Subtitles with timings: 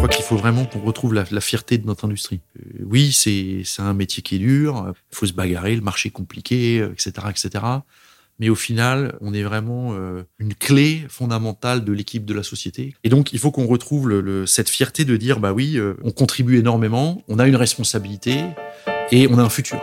[0.00, 2.40] crois qu'il faut vraiment qu'on retrouve la, fierté de notre industrie.
[2.58, 6.12] Euh, oui, c'est un métier qui est dur, il faut se bagarrer, le marché est
[6.12, 7.64] compliqué, etc., euh, etc.
[8.38, 12.94] Mais au final, on est vraiment euh, une clé fondamentale de l'équipe de la société.
[13.04, 17.22] Et donc, il faut qu'on retrouve cette fierté de dire, bah oui, on contribue énormément,
[17.28, 18.42] on a une responsabilité
[19.12, 19.82] et on a un futur.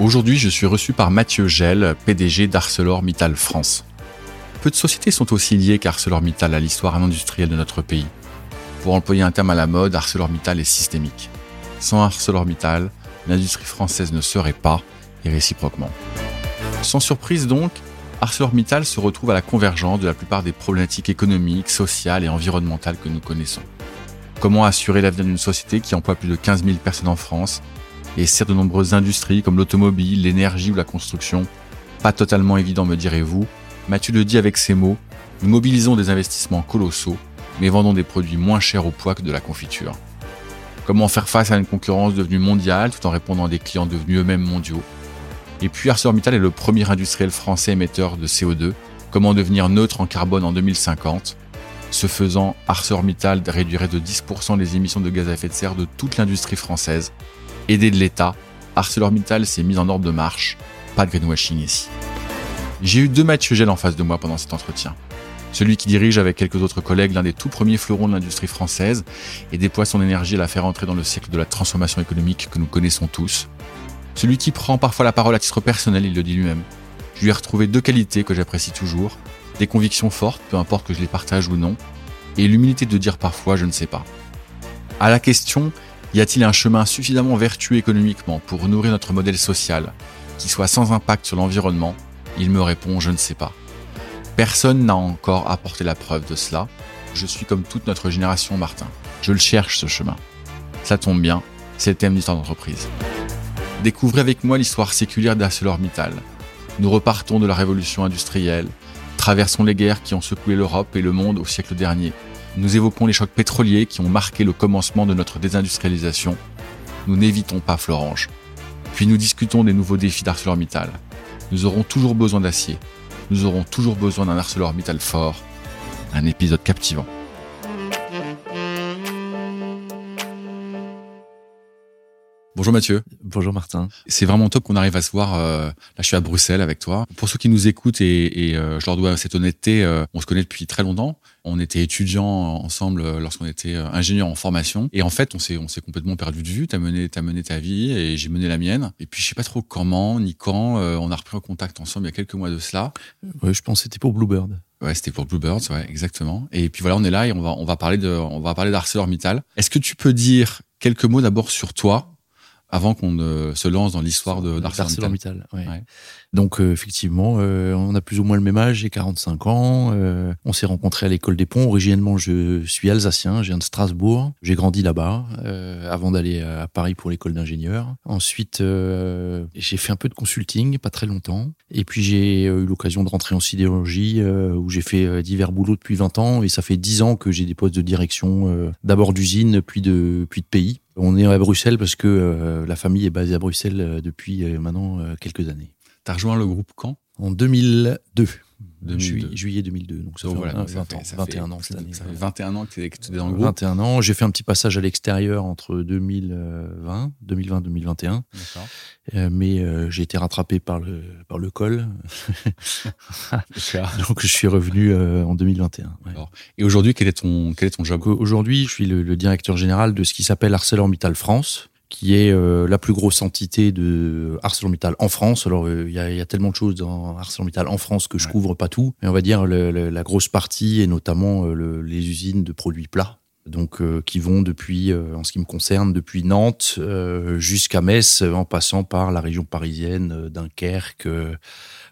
[0.00, 3.84] Aujourd'hui, je suis reçu par Mathieu Gel, PDG d'ArcelorMittal France.
[4.62, 8.06] Peu de sociétés sont aussi liées qu'ArcelorMittal à l'histoire industrielle de notre pays.
[8.82, 11.28] Pour employer un terme à la mode, ArcelorMittal est systémique.
[11.80, 12.90] Sans ArcelorMittal,
[13.28, 14.80] l'industrie française ne serait pas,
[15.26, 15.90] et réciproquement.
[16.80, 17.70] Sans surprise donc,
[18.22, 22.96] ArcelorMittal se retrouve à la convergence de la plupart des problématiques économiques, sociales et environnementales
[22.96, 23.62] que nous connaissons.
[24.40, 27.60] Comment assurer l'avenir d'une société qui emploie plus de 15 000 personnes en France
[28.16, 31.46] et sert de nombreuses industries comme l'automobile, l'énergie ou la construction.
[32.02, 33.46] Pas totalement évident, me direz-vous.
[33.88, 34.96] Mathieu le dit avec ces mots,
[35.42, 37.16] nous mobilisons des investissements colossaux,
[37.60, 39.96] mais vendons des produits moins chers au poids que de la confiture.
[40.86, 44.20] Comment faire face à une concurrence devenue mondiale tout en répondant à des clients devenus
[44.20, 44.82] eux-mêmes mondiaux?
[45.62, 48.72] Et puis ArcelorMittal est le premier industriel français émetteur de CO2.
[49.10, 51.36] Comment devenir neutre en carbone en 2050
[51.90, 55.86] Ce faisant, ArcelorMittal réduirait de 10% les émissions de gaz à effet de serre de
[55.96, 57.12] toute l'industrie française
[57.72, 58.34] aidé de l'État,
[58.76, 60.56] ArcelorMittal s'est mis en ordre de marche.
[60.96, 61.88] Pas de greenwashing ici.
[62.82, 64.94] J'ai eu deux Mathieu Gel en face de moi pendant cet entretien.
[65.52, 69.04] Celui qui dirige avec quelques autres collègues l'un des tout premiers fleurons de l'industrie française
[69.52, 72.48] et déploie son énergie à la faire entrer dans le siècle de la transformation économique
[72.50, 73.48] que nous connaissons tous.
[74.14, 76.62] Celui qui prend parfois la parole à titre personnel, il le dit lui-même.
[77.16, 79.18] Je lui ai retrouvé deux qualités que j'apprécie toujours,
[79.58, 81.76] des convictions fortes, peu importe que je les partage ou non,
[82.36, 84.04] et l'humilité de dire parfois je ne sais pas.
[85.00, 85.72] À la question
[86.14, 89.92] y a-t-il un chemin suffisamment vertueux économiquement pour nourrir notre modèle social,
[90.38, 91.94] qui soit sans impact sur l'environnement?
[92.38, 93.52] Il me répond, je ne sais pas.
[94.36, 96.68] Personne n'a encore apporté la preuve de cela.
[97.14, 98.86] Je suis comme toute notre génération, Martin.
[99.22, 100.16] Je le cherche, ce chemin.
[100.82, 101.42] Ça tombe bien,
[101.78, 102.88] c'est le thème d'histoire d'entreprise.
[103.84, 106.12] Découvrez avec moi l'histoire séculaire d'ArcelorMittal.
[106.78, 108.68] Nous repartons de la révolution industrielle,
[109.16, 112.12] traversons les guerres qui ont secoué l'Europe et le monde au siècle dernier,
[112.56, 116.36] nous évoquons les chocs pétroliers qui ont marqué le commencement de notre désindustrialisation.
[117.06, 118.28] Nous n'évitons pas Florange.
[118.94, 120.90] Puis nous discutons des nouveaux défis d'ArcelorMittal.
[121.52, 122.78] Nous aurons toujours besoin d'acier.
[123.30, 125.36] Nous aurons toujours besoin d'un ArcelorMittal fort.
[126.12, 127.06] Un épisode captivant.
[132.56, 133.02] Bonjour Mathieu.
[133.22, 133.88] Bonjour Martin.
[134.08, 135.34] C'est vraiment top qu'on arrive à se voir.
[135.34, 137.06] Euh, là, je suis à Bruxelles avec toi.
[137.16, 140.20] Pour ceux qui nous écoutent et, et euh, je leur dois cette honnêteté, euh, on
[140.20, 141.20] se connaît depuis très longtemps.
[141.44, 144.90] On était étudiants ensemble lorsqu'on était ingénieurs en formation.
[144.92, 146.66] Et en fait, on s'est on s'est complètement perdu de vue.
[146.66, 148.92] T'as mené t'as mené ta vie et j'ai mené la mienne.
[148.98, 152.06] Et puis je sais pas trop comment ni quand on a repris en contact ensemble
[152.06, 152.92] il y a quelques mois de cela.
[153.42, 154.60] Ouais, je pense que c'était pour Bluebird.
[154.82, 156.48] Ouais, c'était pour Bluebirds, ouais, exactement.
[156.52, 158.54] Et puis voilà, on est là et on va on va parler de on va
[158.54, 159.42] parler d'ArcelorMittal.
[159.56, 162.16] Est-ce que tu peux dire quelques mots d'abord sur toi
[162.70, 165.46] avant qu'on ne se lance dans l'histoire de d'ArcelorMittal.
[165.52, 165.66] Ouais.
[165.66, 165.84] Ouais.
[166.32, 169.90] Donc euh, effectivement, euh, on a plus ou moins le même âge, j'ai 45 ans.
[169.92, 171.66] Euh, on s'est rencontrés à l'école des ponts.
[171.66, 174.32] Originellement, je suis alsacien, je viens de Strasbourg.
[174.42, 177.96] J'ai grandi là-bas euh, avant d'aller à Paris pour l'école d'ingénieur.
[178.04, 181.50] Ensuite, euh, j'ai fait un peu de consulting, pas très longtemps.
[181.72, 185.96] Et puis j'ai eu l'occasion de rentrer en sidérurgie où j'ai fait divers boulots depuis
[185.96, 186.42] 20 ans.
[186.42, 190.26] Et ça fait 10 ans que j'ai des postes de direction, d'abord d'usine, puis de
[190.30, 190.80] puis de pays.
[190.96, 194.44] On est à Bruxelles parce que euh, la famille est basée à Bruxelles euh, depuis
[194.44, 195.72] euh, maintenant quelques années.
[196.04, 196.96] T'as rejoint le groupe quand?
[197.18, 198.26] En 2002.
[198.82, 199.36] 2002.
[199.36, 199.98] Juillet 2002.
[199.98, 201.92] Donc ça fait voilà, 20, ça fait, ans, ça 21 fait, ans cette année.
[201.92, 203.46] Ça fait 21 ans que tu es, dans le groupe.
[203.46, 204.00] 21 ans.
[204.00, 208.22] J'ai fait un petit passage à l'extérieur entre 2020, 2020-2021.
[209.14, 211.86] Euh, mais euh, j'ai été rattrapé par le, par le col.
[214.08, 215.96] Donc je suis revenu euh, en 2021.
[216.06, 216.12] Ouais.
[216.58, 218.06] Et aujourd'hui, quel est ton, quel est ton job?
[218.06, 222.30] Aujourd'hui, je suis le, le, directeur général de ce qui s'appelle ArcelorMittal France qui est
[222.30, 225.46] euh, la plus grosse entité de ArcelorMittal en France.
[225.46, 228.16] Alors il euh, y, a, y, a, tellement de choses dans ArcelorMittal en France que
[228.16, 228.32] je ouais.
[228.32, 231.82] couvre pas tout, mais on va dire le, le, la grosse partie et notamment euh,
[231.82, 236.22] les usines de produits plats donc qui vont depuis, en ce qui me concerne, depuis
[236.22, 236.78] Nantes
[237.38, 241.08] jusqu'à Metz, en passant par la région parisienne, Dunkerque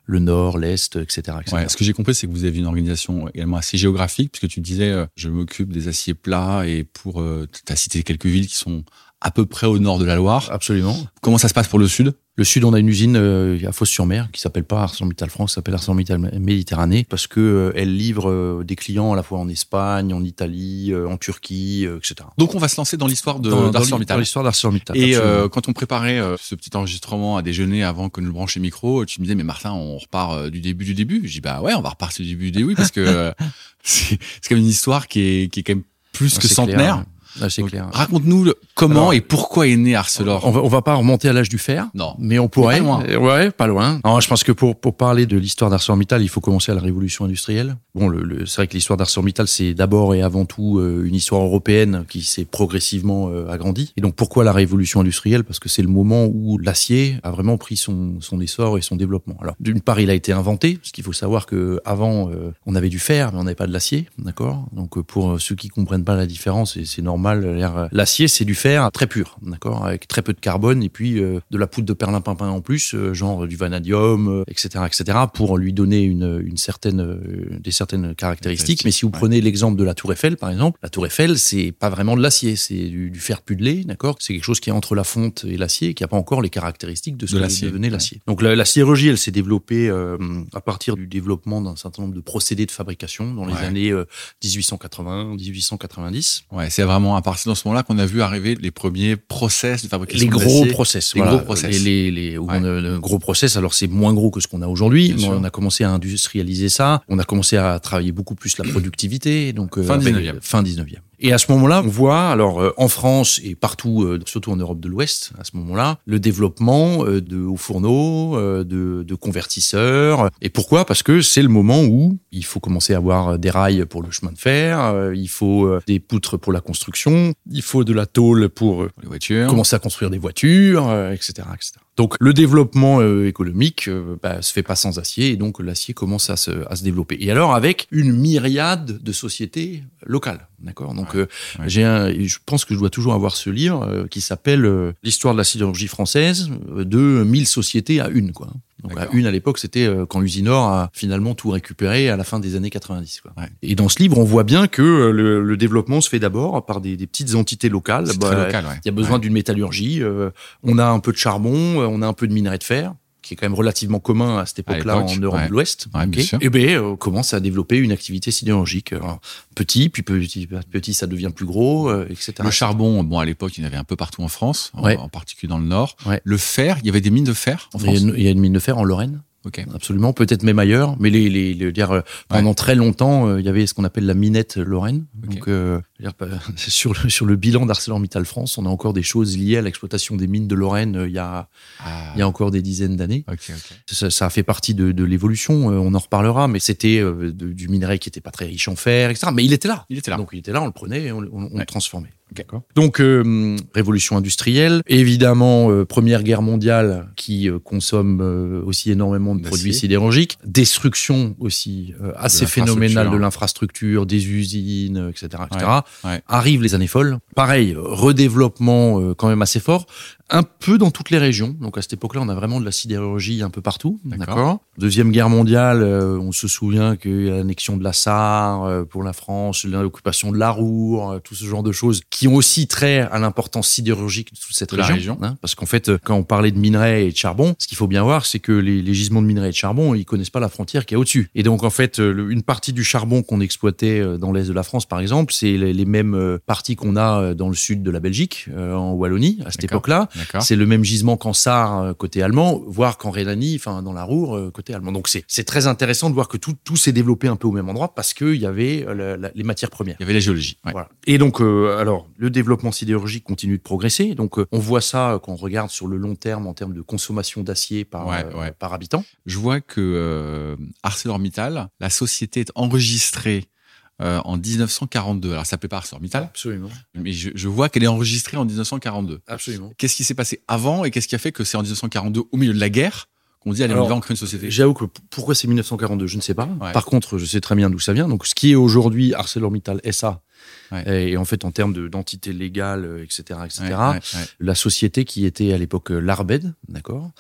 [0.09, 1.37] le nord, l'est, etc.
[1.69, 4.63] ce que j'ai compris, c'est que vous avez une organisation également assez géographique, puisque tu
[4.63, 8.47] disais, euh, je m'occupe des aciers plats, et pour, euh, tu as cité quelques villes
[8.47, 8.85] qui sont
[9.21, 10.49] à peu près au nord de la Loire.
[10.51, 10.97] Absolument.
[11.21, 12.15] Comment ça se passe pour le sud?
[12.37, 15.75] Le sud, on a une usine euh, à Fos-sur-Mer qui s'appelle pas ArcelorMittal France, s'appelle
[15.75, 20.15] ArcelorMittal Méditerranée parce que euh, elle livre euh, des clients à la fois en Espagne,
[20.15, 22.29] en Italie, en Turquie, etc.
[22.39, 24.17] Donc on va se lancer dans l'histoire d'ArcelorMittal.
[24.17, 24.97] Dans l'histoire d'ArcelorMittal.
[24.97, 25.17] Et
[25.51, 29.21] quand on préparait ce petit enregistrement à déjeuner avant que nous le branchions micro, tu
[29.21, 31.23] me disais mais Martin, on repart du début du début.
[31.25, 33.33] Je dis bah ouais, on va repartir du début du début parce que
[33.83, 34.17] c'est
[34.49, 37.05] quand même une histoire qui est qui est quand même plus ah, que centenaire.
[37.41, 37.89] Ah, c'est clair.
[37.93, 40.45] Raconte-nous comment et pourquoi est né Arcelor.
[40.45, 41.89] On va, on va pas remonter à l'âge du fer.
[41.95, 42.15] Non.
[42.19, 42.79] Mais on pourrait.
[42.79, 43.05] Pas loin.
[43.19, 44.01] Ouais, pas loin.
[44.05, 46.81] Non, je pense que pour, pour parler de l'histoire d'ArcelorMittal, il faut commencer à la
[46.81, 47.77] révolution industrielle.
[47.99, 48.13] Bon,
[48.47, 52.23] c'est vrai que l'histoire d'ArcelorMittal, c'est d'abord et avant tout euh, une histoire européenne qui
[52.23, 53.93] s'est progressivement euh, agrandie.
[53.97, 55.43] Et donc, pourquoi la révolution industrielle?
[55.43, 58.95] Parce que c'est le moment où l'acier a vraiment pris son, son essor et son
[58.95, 59.37] développement.
[59.41, 62.77] Alors, d'une part, il a été inventé, parce qu'il faut savoir que avant, euh, on
[62.77, 64.69] avait du fer, mais on n'avait pas de l'acier, d'accord?
[64.73, 67.59] Donc, pour ceux qui comprennent pas la différence, c'est normal,
[67.91, 71.59] L'acier, c'est du fer très pur, d'accord, avec très peu de carbone et puis de
[71.59, 76.41] la poudre de perlimpinpin en plus, genre du vanadium, etc., etc., pour lui donner une,
[76.45, 77.19] une certaine,
[77.61, 78.85] des certaines caractéristiques.
[78.85, 81.73] Mais si vous prenez l'exemple de la Tour Eiffel, par exemple, la Tour Eiffel, c'est
[81.73, 84.17] pas vraiment de l'acier, c'est du, fer pudelé, d'accord?
[84.21, 86.51] C'est quelque chose qui est entre la fonte et l'acier, qui a pas encore les
[86.51, 88.21] caractéristiques de ce de que devenait l'acier.
[88.27, 89.91] Donc la, la, sidérurgie, elle s'est développée
[90.55, 93.93] à partir du développement d'un certain nombre de procédés de fabrication dans les années
[94.43, 96.45] 1880, 1890.
[96.53, 99.83] Ouais, c'est vraiment à partir de ce moment-là qu'on a vu arriver les premiers process
[99.83, 100.25] de fabrication.
[100.25, 101.15] Les gros process.
[101.15, 101.83] Les gros process.
[101.83, 102.39] Les, les,
[103.01, 103.57] gros process.
[103.57, 105.15] Alors c'est moins gros que ce qu'on a aujourd'hui.
[105.29, 107.03] On a commencé à industrialiser ça.
[107.09, 109.53] On a commencé à travailler beaucoup plus la productivité.
[109.53, 110.39] Donc euh, fin 19e.
[110.41, 110.99] Fin 19e.
[111.21, 114.57] Et à ce moment-là, on voit, alors euh, en France et partout, euh, surtout en
[114.57, 120.31] Europe de l'Ouest, à ce moment-là, le développement euh, de hauts fourneaux, de, de, convertisseurs.
[120.41, 120.85] Et pourquoi?
[120.85, 124.11] Parce que c'est le moment où il faut commencer à avoir des rails pour le
[124.11, 128.49] chemin de fer, il faut des poutres pour la construction, il faut de la tôle
[128.49, 129.49] pour les voitures.
[129.49, 131.73] commencer à construire des voitures, etc., etc.
[131.97, 133.91] Donc le développement économique
[134.23, 137.17] bah, se fait pas sans acier et donc l'acier commence à se, à se développer.
[137.21, 140.49] Et alors avec une myriade de sociétés locales.
[140.61, 140.93] D'accord.
[140.95, 141.27] Donc euh,
[141.67, 144.93] j'ai un, je pense que je dois toujours avoir ce livre euh, qui s'appelle euh,
[145.05, 148.49] l'histoire de la sidérurgie française de 1000 sociétés à une quoi.
[148.83, 152.39] Donc à une à l'époque, c'était quand Usinor a finalement tout récupéré à la fin
[152.39, 153.23] des années 90.
[153.23, 153.33] Quoi.
[153.61, 156.81] Et dans ce livre, on voit bien que le, le développement se fait d'abord par
[156.81, 158.07] des, des, petites entités locales.
[158.21, 160.01] Bah, local, il y a besoin d'une métallurgie.
[160.63, 161.51] on a un peu de charbon,
[161.81, 162.95] on a un peu de minerai de fer
[163.29, 165.89] qui est quand même relativement commun à cette époque-là en Europe de l'Ouest,
[166.41, 168.95] et ben on commence à développer une activité sidérurgique.
[169.55, 172.35] petit, puis petit, petit, ça devient plus gros, euh, etc.
[172.43, 175.09] Le charbon, bon, à l'époque, il y en avait un peu partout en France, en,
[175.09, 175.97] particulier dans le Nord.
[176.25, 177.99] Le fer, il y avait des mines de fer en France.
[178.01, 179.21] Il y a une mine de fer en Lorraine.
[179.75, 183.47] Absolument, peut-être même ailleurs, mais les, les, les dire, euh, pendant très longtemps, euh, il
[183.47, 185.07] y avait ce qu'on appelle la minette Lorraine.
[185.15, 185.88] Donc, euh, dire,
[186.57, 190.17] sur, le, sur le bilan d'ArcelorMittal France, on a encore des choses liées à l'exploitation
[190.17, 191.49] des mines de Lorraine il y a,
[191.81, 192.13] ah.
[192.15, 193.25] il y a encore des dizaines d'années.
[193.87, 197.03] Ça, ça, a fait partie de, de l'évolution, on en reparlera, mais c'était
[197.33, 199.29] du minerai qui était pas très riche en fer, etc.
[199.35, 199.87] Mais il était là.
[199.89, 200.17] Il était là.
[200.17, 202.13] Donc il était là, on le prenait, on, on, on le transformait.
[202.75, 208.21] Donc euh, révolution industrielle, évidemment euh, première guerre mondiale qui euh, consomme
[208.67, 215.67] aussi énormément de produits sidérurgiques, destruction aussi assez phénoménale de l'infrastructure, des usines, etc., etc.
[216.29, 217.19] Arrivent les années folles.
[217.35, 219.87] Pareil, redéveloppement quand même assez fort
[220.31, 221.57] un peu dans toutes les régions.
[221.61, 224.01] Donc à cette époque-là, on a vraiment de la sidérurgie un peu partout.
[224.05, 224.61] D'accord.
[224.77, 228.85] Deuxième guerre mondiale, euh, on se souvient qu'il y a l'annexion de la Sarre euh,
[228.85, 232.35] pour la France, l'occupation de la Roure, euh, tout ce genre de choses qui ont
[232.35, 235.19] aussi trait à l'importance sidérurgique de toute cette région.
[235.23, 235.37] Hein.
[235.41, 238.03] parce qu'en fait, quand on parlait de minerais et de charbon, ce qu'il faut bien
[238.03, 240.49] voir, c'est que les, les, gisements de minerais et de charbon, ils connaissent pas la
[240.49, 241.31] frontière qui est au-dessus.
[241.35, 244.87] Et donc en fait, une partie du charbon qu'on exploitait dans l'est de la France,
[244.87, 248.49] par exemple, c'est les, les, mêmes parties qu'on a dans le sud de la Belgique,
[248.57, 250.09] en Wallonie, à cette époque-là.
[250.41, 254.05] C'est le même gisement qu'en Sarre euh, côté allemand, voire qu'en Rhénanie, enfin dans la
[254.05, 254.93] Roure euh, côté allemand.
[254.93, 257.69] Donc c'est très intéressant de voir que tout, tout s'est développé un peu au même
[257.69, 259.97] endroit parce qu'il y avait euh, les matières premières.
[259.99, 260.59] Il y avait la géologie.
[260.65, 260.89] Voilà.
[261.07, 264.15] Et donc alors le développement sidérurgique continue de progresser.
[264.15, 267.43] Donc on voit ça quand on regarde sur le long terme en termes de consommation
[267.43, 268.09] d'acier par
[268.59, 269.05] par habitant.
[269.27, 273.49] Je vois que ArcelorMittal, la société est enregistrée
[274.01, 275.33] euh, en 1942.
[275.33, 276.25] Alors, ça s'appelait pas ArcelorMittal.
[276.25, 276.71] Absolument.
[276.95, 279.21] Mais je, je vois qu'elle est enregistrée en 1942.
[279.27, 279.73] Absolument.
[279.77, 282.37] Qu'est-ce qui s'est passé avant et qu'est-ce qui a fait que c'est en 1942, au
[282.37, 283.09] milieu de la guerre,
[283.41, 286.17] qu'on dit allez, on va en créer une société J'avoue que pourquoi c'est 1942, je
[286.17, 286.49] ne sais pas.
[286.73, 288.09] Par contre, je sais très bien d'où ça vient.
[288.09, 290.23] Donc, ce qui est aujourd'hui ArcelorMittal SA,
[290.87, 293.75] et, en fait, en termes d'entité légale, etc., etc.,
[294.39, 297.11] la société qui était à l'époque euh, l'Arbed, d'accord?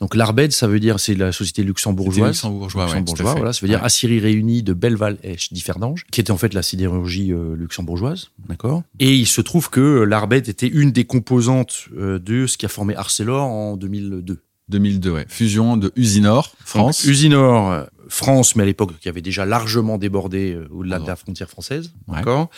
[0.00, 2.30] Donc l'Arbed, ça veut dire, c'est la société luxembourgeoise.
[2.30, 6.36] Luxembourgeois, luxembourgeois voilà, ça veut dire Assyrie réunie de Belval et Differdange, qui était en
[6.36, 8.82] fait la sidérurgie euh, luxembourgeoise, d'accord?
[8.98, 12.68] Et il se trouve que l'Arbed était une des composantes euh, de ce qui a
[12.68, 14.42] formé Arcelor en 2002.
[14.68, 15.26] 2002, ouais.
[15.28, 17.04] Fusion de Usinor, France.
[17.04, 21.48] Usinor, France, mais à l'époque qui avait déjà largement débordé euh, au-delà de la frontière
[21.48, 22.50] française, d'accord.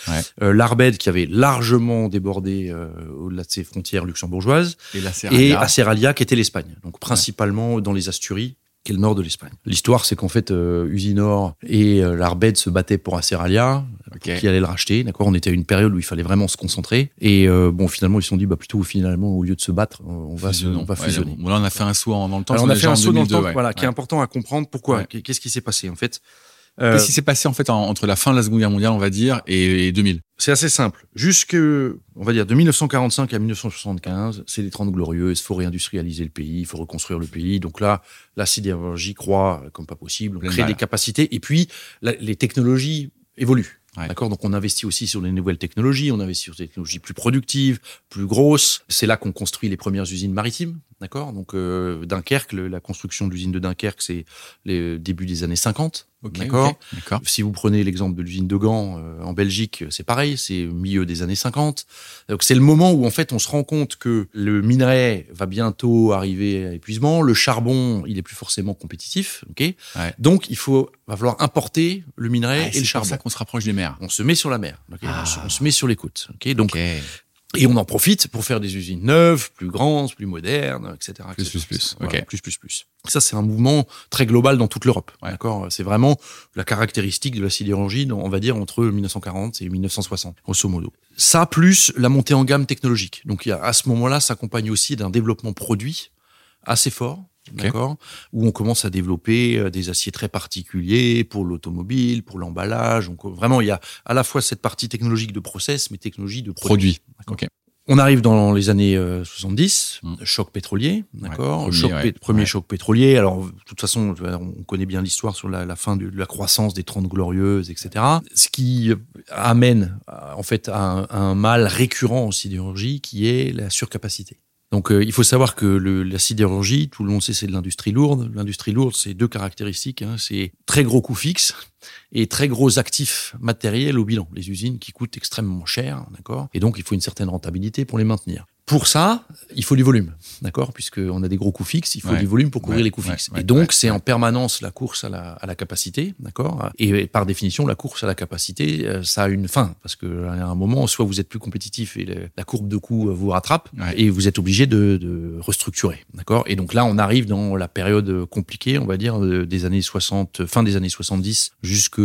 [0.42, 2.88] Euh, L'Arbed qui avait largement débordé euh,
[3.18, 7.92] au-delà de ses frontières luxembourgeoises, et, la et Aceralia qui était l'Espagne, donc principalement dans
[7.92, 9.52] les Asturies qui est le nord de l'Espagne.
[9.66, 13.84] L'histoire, c'est qu'en fait, Usinor et l'Arbed se battaient pour Aceralia,
[14.20, 15.04] qui allait le racheter.
[15.04, 17.10] D'accord, on était à une période où il fallait vraiment se concentrer.
[17.20, 20.00] Et bon, finalement, ils se sont dit, bah plutôt finalement, au lieu de se battre,
[20.06, 21.36] on va, on va fusionner.
[21.38, 22.54] Bon, là, on a fait un saut dans le temps.
[22.58, 24.68] on a fait un saut dans le temps, voilà, qui est important à comprendre.
[24.68, 25.04] Pourquoi?
[25.04, 26.20] Qu'est-ce qui s'est passé en fait?
[26.20, 26.22] euh,
[26.78, 28.98] Qu'est-ce qui s'est passé en fait entre la fin de la Seconde Guerre mondiale, on
[28.98, 31.06] va dire, et, 2000 C'est assez simple.
[31.14, 35.40] Jusque, on va dire, de 1945 à 1975, c'est les 30 glorieuses.
[35.40, 37.60] Il faut réindustrialiser le pays, il faut reconstruire le pays.
[37.60, 38.02] Donc là,
[38.36, 41.68] la sidérurgie croît comme pas possible, on crée des capacités, et puis
[42.02, 43.80] les technologies évoluent.
[43.96, 44.28] D'accord?
[44.28, 47.80] Donc on investit aussi sur les nouvelles technologies, on investit sur des technologies plus productives,
[48.08, 48.82] plus grosses.
[48.88, 50.78] C'est là qu'on construit les premières usines maritimes.
[51.00, 51.32] D'accord?
[51.32, 54.24] Donc euh, Dunkerque, la construction de l'usine de Dunkerque, c'est
[54.64, 56.07] les débuts des années 50.
[56.22, 56.74] D'accord.
[57.24, 61.06] Si vous prenez l'exemple de l'usine de Gand euh, en Belgique, c'est pareil, c'est milieu
[61.06, 61.86] des années 50.
[62.28, 65.46] Donc c'est le moment où en fait on se rend compte que le minerai va
[65.46, 69.74] bientôt arriver à épuisement, le charbon il est plus forcément compétitif, ok.
[70.18, 73.04] Donc il faut va falloir importer le minerai ah, et le charbon.
[73.04, 73.96] C'est ça qu'on se rapproche des mers.
[74.00, 75.24] On se met sur la mer, ah.
[75.44, 76.52] on, se, met sur les côtes, ok.
[76.54, 76.76] Donc
[77.56, 81.26] et on en profite pour faire des usines neuves, plus grandes, plus modernes, etc.
[81.34, 81.96] Plus, plus, plus.
[82.26, 82.86] plus, plus, plus.
[83.08, 85.10] Ça, c'est un mouvement très global dans toute l'Europe.
[85.22, 85.66] D'accord?
[85.70, 86.18] C'est vraiment
[86.56, 90.92] la caractéristique de la sidérurgie, on va dire, entre 1940 et 1960, grosso modo.
[91.16, 93.22] Ça, plus la montée en gamme technologique.
[93.24, 96.10] Donc, à ce moment-là, s'accompagne aussi d'un développement produit
[96.64, 97.96] assez fort, d'accord,
[98.32, 103.08] où on commence à développer euh, des aciers très particuliers pour l'automobile, pour l'emballage.
[103.08, 106.42] Donc vraiment, il y a à la fois cette partie technologique de process, mais technologie
[106.42, 107.00] de produit.
[107.90, 110.16] On arrive dans les années 70, euh, mm.
[110.24, 111.70] choc pétrolier, d'accord?
[112.20, 113.16] premier, choc pétrolier.
[113.16, 116.84] Alors, de toute façon, on connaît bien l'histoire sur la, fin de, la croissance des
[116.84, 118.04] 30 glorieuses, etc.
[118.34, 118.92] Ce qui
[119.30, 124.38] amène en fait à un, à un mal récurrent en sidérurgie, qui est la surcapacité.
[124.70, 127.52] Donc euh, il faut savoir que le, la sidérurgie, tout le monde sait, c'est de
[127.52, 128.30] l'industrie lourde.
[128.34, 130.02] L'industrie lourde, c'est deux caractéristiques.
[130.02, 131.54] Hein, c'est très gros coûts fixes
[132.12, 134.28] et très gros actifs matériels au bilan.
[134.34, 136.48] Les usines qui coûtent extrêmement cher, d'accord?
[136.52, 138.46] Et donc il faut une certaine rentabilité pour les maintenir.
[138.68, 139.24] Pour ça,
[139.56, 140.74] il faut du volume, d'accord?
[140.74, 143.30] Puisqu'on a des gros coûts fixes, il faut du volume pour couvrir les coûts fixes.
[143.34, 146.70] et donc, c'est en permanence la course à la, à la capacité, d'accord?
[146.78, 149.74] Et par définition, la course à la capacité, euh, ça a une fin.
[149.82, 153.30] Parce qu'à un moment, soit vous êtes plus compétitif et la courbe de coûts vous
[153.30, 156.44] rattrape, et vous êtes obligé de, de restructurer, d'accord?
[156.46, 160.46] Et donc là, on arrive dans la période compliquée, on va dire, des années 60,
[160.46, 162.00] fin des années 70 jusque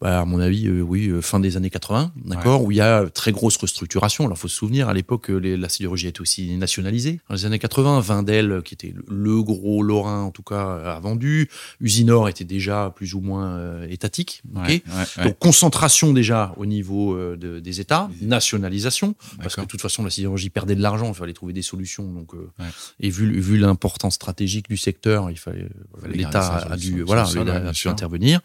[0.00, 2.80] bah, à mon avis, euh, oui, euh, fin des années 80, d'accord, où il y
[2.80, 4.24] a très grosse restructuration.
[4.24, 7.20] Alors, faut se souvenir, à l'époque, euh, la sidérurgie était aussi nationalisée.
[7.28, 11.50] Dans les années 80, Vindel, qui était le gros Lorrain, en tout cas, a vendu.
[11.80, 14.42] Usinor était déjà plus ou moins étatique.
[15.22, 20.10] Donc, concentration déjà au niveau de, des États, nationalisation, parce que de toute façon, la
[20.10, 22.10] sidérurgie perdait de l'argent, il fallait trouver des solutions.
[22.10, 22.32] Donc,
[23.00, 25.68] et vu, vu l'importance stratégique du secteur, il fallait,
[26.08, 28.40] l'État a dû, voilà, a dû intervenir.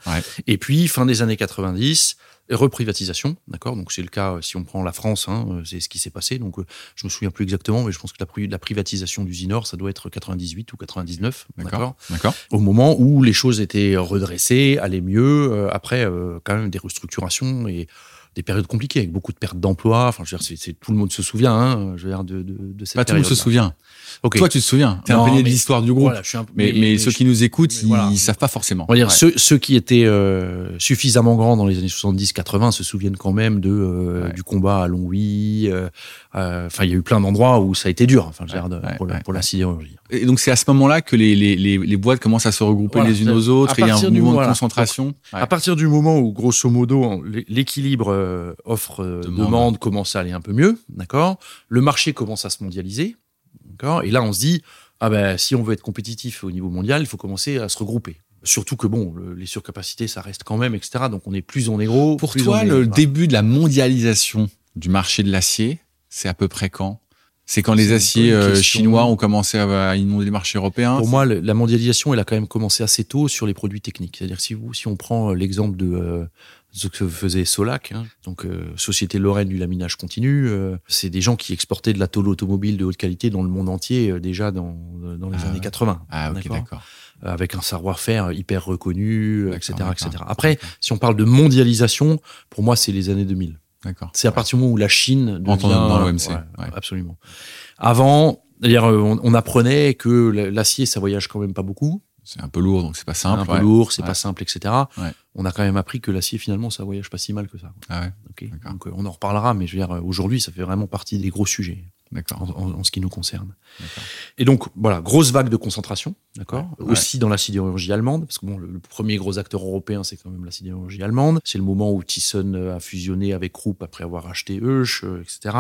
[0.48, 2.18] Et puis, fin des années 90,
[2.52, 3.76] reprivatisation, d'accord?
[3.76, 6.12] Donc c'est le cas si on prend la France, hein, euh, c'est ce qui s'est
[6.12, 6.38] passé.
[6.38, 9.66] Donc euh, je me souviens plus exactement, mais je pense que la, la privatisation d'Usinor,
[9.66, 12.34] ça doit être 98 ou 99, d'accord D'accord?
[12.52, 16.08] Au moment où les choses étaient redressées, allaient mieux, euh, après
[16.44, 17.88] quand même des restructurations et
[18.36, 20.08] des périodes compliquées avec beaucoup de pertes d'emplois.
[20.08, 22.42] Enfin, je veux dire, c'est, tout le monde se souvient, hein, je veux dire, de,
[22.42, 23.74] de, de cette Pas tout le monde se souvient.
[24.22, 25.02] Toi, tu te souviens.
[25.06, 26.14] T'es un de l'histoire du groupe.
[26.56, 28.86] mais, mais, ceux qui nous écoutent, ils, savent pas forcément.
[28.90, 32.84] On va dire ceux, ceux, qui étaient euh, suffisamment grands dans les années 70-80 se
[32.84, 35.70] souviennent quand même de euh, du combat à Longwy.
[35.70, 35.90] Euh,
[36.34, 38.26] enfin, il y a eu plein d'endroits où ça a été dur.
[38.28, 38.46] Enfin,
[38.98, 39.96] pour, la, pour la sidérurgie.
[40.12, 42.64] Et donc c'est à ce moment-là que les, les, les, les, boîtes commencent à se
[42.64, 43.80] regrouper les unes aux autres.
[43.80, 45.14] Il y a un mouvement de concentration.
[45.34, 50.80] à partir du moment où, grosso modo, l'équilibre offre-demande commence à aller un peu mieux,
[50.90, 51.40] d'accord?
[51.70, 53.16] Le marché commence à se mondialiser.
[54.04, 54.62] Et là, on se dit,
[55.00, 57.78] ah ben, si on veut être compétitif au niveau mondial, il faut commencer à se
[57.78, 58.18] regrouper.
[58.44, 61.06] Surtout que bon, les surcapacités, ça reste quand même, etc.
[61.10, 62.16] Donc on est plus est gros.
[62.16, 66.70] Pour toi, le début de la mondialisation du marché de l'acier, c'est à peu près
[66.70, 67.02] quand?
[67.46, 70.98] C'est quand les aciers euh, chinois ont commencé à inonder les marchés européens.
[70.98, 74.18] Pour moi, la mondialisation, elle a quand même commencé assez tôt sur les produits techniques.
[74.18, 76.28] C'est-à-dire si vous, si on prend l'exemple de
[76.72, 78.06] ce que faisait Solac, hein.
[78.26, 80.50] donc Société Lorraine du laminage continu.
[80.88, 83.70] c'est des gens qui exportaient de la tôle automobile de haute qualité dans le monde
[83.70, 84.76] entier déjà dans,
[85.18, 86.02] dans les Ah années 80.
[86.10, 86.82] Ah ok, d'accord.
[87.22, 90.10] avec un savoir-faire hyper reconnu, etc., etc.
[90.26, 93.60] Après, si on parle de mondialisation, pour moi, c'est les années 2000.
[93.86, 94.10] D'accord.
[94.14, 95.62] C'est à partir du moment où la Chine devient...
[95.62, 96.66] Dans l'OMC, Ouais, ouais.
[96.76, 97.18] Absolument.
[97.78, 100.10] Avant, euh, on, on apprenait que
[100.50, 102.02] l'acier, ça voyage quand même pas beaucoup.
[102.24, 103.42] C'est un peu lourd, donc c'est pas simple.
[103.42, 104.74] un peu lourd, c'est pas simple, etc.
[105.36, 107.72] On a quand même appris que l'acier, finalement, ça voyage pas si mal que ça.
[107.88, 108.50] Ah ouais, Ok.
[108.50, 108.72] D'accord.
[108.72, 111.20] Donc, euh, on en reparlera, mais je veux dire, euh, aujourd'hui, ça fait vraiment partie
[111.20, 112.54] des gros sujets en, d'accord.
[112.58, 113.56] en- en ce qui nous concerne.
[114.38, 116.92] Et donc, voilà, grosse vague de concentration, d'accord Ouais.
[116.92, 120.16] Aussi dans la sidérurgie allemande, parce que bon, le, le premier gros acteur européen, c'est
[120.18, 121.40] quand même la sidérurgie allemande.
[121.44, 124.86] C'est le moment où Thyssen euh, a fusionné avec Krupp après avoir acheté euh,
[125.22, 125.56] etc.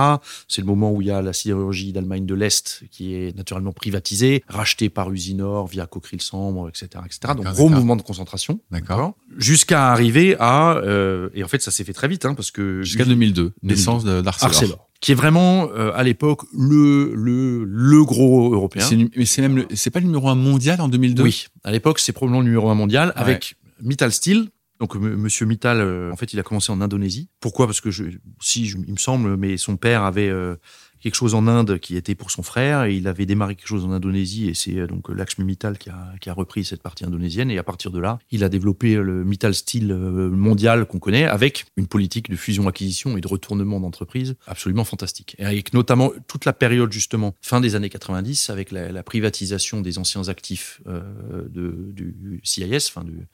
[0.47, 3.73] C'est le moment où il y a la sidérurgie d'Allemagne de l'Est qui est naturellement
[3.73, 7.33] privatisée, rachetée par Usinor via Cockerill-Sambre, etc., etc.
[7.35, 8.59] Donc, gros mouvement de concentration.
[8.71, 9.15] D'accord.
[9.37, 10.75] Jusqu'à arriver à...
[10.77, 12.81] euh, et en fait, ça s'est fait très vite, hein, parce que...
[12.83, 14.84] Jusqu'à 2002, naissance d'Arcelor.
[15.01, 18.83] Qui est vraiment, euh, à l'époque, le, le, le gros européen.
[19.15, 22.13] Mais c'est même c'est pas le numéro un mondial en 2002 Oui, à l'époque, c'est
[22.13, 24.47] probablement le numéro un mondial avec Mittal Steel.
[24.79, 27.29] Donc, m- Monsieur Mittal, euh, en fait, il a commencé en Indonésie.
[27.39, 27.65] Pourquoi?
[27.67, 28.05] Parce que, je,
[28.41, 30.55] si, je- il me semble, mais son père avait euh,
[31.01, 33.85] quelque chose en Inde qui était pour son frère et il avait démarré quelque chose
[33.85, 37.05] en Indonésie et c'est euh, donc Lakshmi Mittal qui a, qui a repris cette partie
[37.05, 40.85] indonésienne et à partir de là, il a développé euh, le Mittal Steel euh, mondial
[40.85, 45.35] qu'on connaît avec une politique de fusion-acquisition et de retournement d'entreprise absolument fantastique.
[45.39, 49.99] Et avec notamment toute la période justement fin des années 90 avec la, privatisation des
[49.99, 51.01] anciens actifs euh,
[51.49, 53.27] de, du CIS, enfin du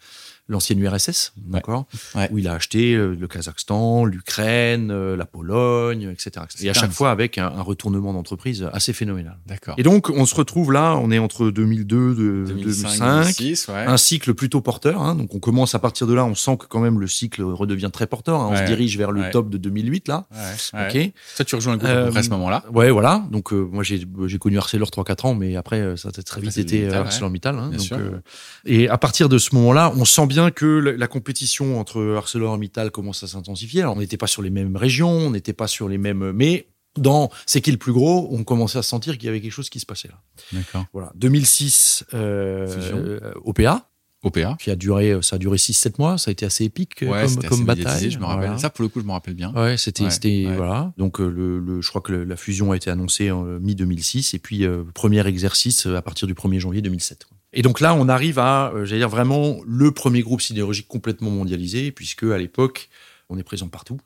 [0.52, 2.30] l'ancienne URSS, d'accord, Ouais.
[2.32, 6.46] où il a acheté euh, le Kazakhstan, l'Ukraine, euh, la Pologne, etc.
[6.62, 6.96] Et à chaque ça.
[6.96, 9.38] fois avec un, un retournement d'entreprise assez phénoménal.
[9.48, 9.76] D'accord.
[9.78, 13.86] Et donc, on se retrouve là, on est entre 2002 de 2005, 2006, ouais.
[13.86, 15.02] un cycle plutôt porteur.
[15.02, 17.42] Hein, donc, on commence à partir de là, on sent que quand même le cycle
[17.44, 18.40] redevient très porteur.
[18.42, 20.26] hein, on se dirige vers le top de 2008 là.
[20.74, 21.12] Ok.
[21.38, 22.64] Toi, tu rejoins le groupe Euh, à ce moment-là.
[22.74, 23.24] Ouais, voilà.
[23.32, 24.06] Donc, euh, moi, j'ai
[24.40, 27.02] connu Arcelor 3-4 ans, mais après, euh, ça a très vite été euh.
[27.02, 27.58] ArcelorMittal.
[27.58, 27.98] hein, donc, sûr.
[27.98, 28.20] euh,
[28.66, 32.90] et à partir de ce moment-là, on sent bien que la, la compétition entre ArcelorMittal
[32.90, 33.82] commence à s'intensifier.
[33.82, 36.68] Alors, on n'était pas sur les mêmes régions, on n'était pas sur les mêmes, mais
[36.98, 39.70] dans c'est qui le plus gros, on commençait à sentir qu'il y avait quelque chose
[39.70, 40.20] qui se passait là.
[40.52, 40.86] D'accord.
[40.94, 41.12] Voilà.
[41.16, 42.98] 2006, euh, Fusion.
[42.98, 43.88] euh, OPA,
[44.24, 44.58] OPA.
[44.60, 47.22] qui a duré, ça a duré 6-7 mois, ça a été assez épique euh, Ouais,
[47.22, 48.12] comme, c'était comme assez bataille.
[48.12, 48.46] je me rappelle.
[48.46, 48.58] Voilà.
[48.58, 49.54] Ça, pour le coup, je me rappelle bien.
[49.54, 50.94] Ouais, c'était, Ouais, voilà.
[50.98, 53.74] Donc euh, le, le- je crois que le- la fusion a été annoncée en mi
[53.74, 57.24] 2006 et puis euh, premier exercice euh, à partir du 1er janvier 2007.
[57.26, 57.38] quoi.
[57.54, 61.32] Et donc là, on arrive à, euh, j'allais dire vraiment le premier groupe sidérurgique complètement
[61.32, 62.90] mondialisé puisque à l'époque,
[63.30, 64.00] on est présent partout.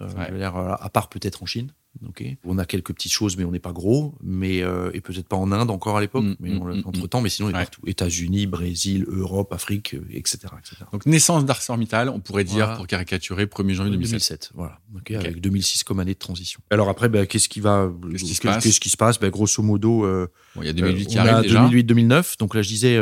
[0.00, 0.26] Euh, Ouais.
[0.28, 1.72] je veux dire, euh, à part peut-être en Chine.
[2.06, 2.22] Ok.
[2.44, 4.14] On a quelques petites choses, mais on n'est pas gros.
[4.22, 7.06] Mais euh, et peut-être pas en Inde encore à l'époque, Mm, mais mm, mm, entre
[7.08, 7.20] temps.
[7.20, 7.60] Mais sinon, on est Ouais.
[7.62, 7.80] partout.
[7.84, 10.76] États-Unis, Brésil, Europe, Afrique, etc., etc.
[10.92, 12.76] Donc, naissance d'ArcelorMittal, on pourrait dire, Voilà.
[12.76, 14.10] pour caricaturer, 1er janvier 2007.
[14.12, 14.78] 2007, voilà.
[14.94, 16.60] Ok, Avec 2006 comme année de transition.
[16.70, 19.18] Alors après, ben, qu'est-ce qui va, Qu'est-ce qui se passe qu'est-ce qui se passe?
[19.18, 21.60] Ben, Grosso modo, euh, Bon, il y a 2008 qui on arrive a déjà.
[21.68, 22.36] 2008-2009.
[22.38, 22.96] Donc là, je disais,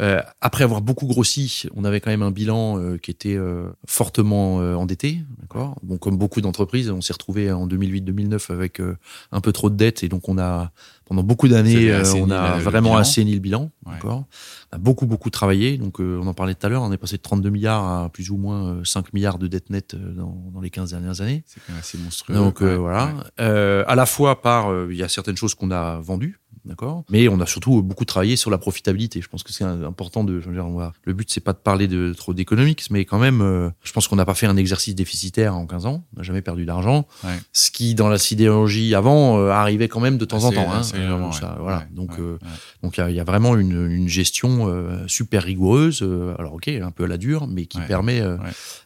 [0.00, 3.68] euh, après avoir beaucoup grossi, on avait quand même un bilan euh, qui était euh,
[3.86, 5.76] fortement euh, endetté, d'accord?
[5.82, 8.96] Bon, comme beaucoup d'entreprises, on s'est retrouvé en 2008-2009 avec euh,
[9.32, 10.72] un peu trop de dettes et donc on a
[11.04, 13.00] pendant beaucoup d'années, euh, on a le vraiment bilan.
[13.00, 13.92] assaini le bilan, Ouais.
[13.94, 14.24] d'accord?
[14.72, 16.96] On a beaucoup beaucoup travaillé, donc euh, on en parlait tout à l'heure, on est
[16.96, 20.34] passé de 32 milliards à plus ou moins euh, 5 milliards de dettes nettes dans,
[20.54, 21.42] dans les 15 dernières années.
[21.46, 22.34] C'est quand même assez monstrueux.
[22.34, 23.12] Donc euh, Ouais, voilà, ouais.
[23.40, 27.28] Euh, à la fois par il y a certaines choses qu'on a vendues, d'accord, mais
[27.28, 29.20] on a surtout beaucoup travaillé sur la profitabilité.
[29.20, 30.40] Je pense que c'est important de.
[30.40, 33.04] je veux dire, on va- le but c'est pas de parler de trop d'économiques, mais
[33.04, 36.04] quand même, euh, je pense qu'on n'a pas fait un exercice déficitaire en 15 ans,
[36.14, 37.06] on n'a jamais perdu d'argent.
[37.24, 37.30] Ouais.
[37.52, 40.70] Ce qui dans la sidérurgie avant euh, arrivait quand même de temps en temps.
[40.72, 40.82] hein.
[40.94, 41.60] Euh, ça, ouais.
[41.60, 41.78] voilà.
[41.78, 42.38] Ouais, Donc euh,
[42.82, 46.00] donc il y a- il y, a vraiment une, une gestion euh, super rigoureuse.
[46.02, 48.36] euh, alors ok, un peu à la dure, mais qui permet euh,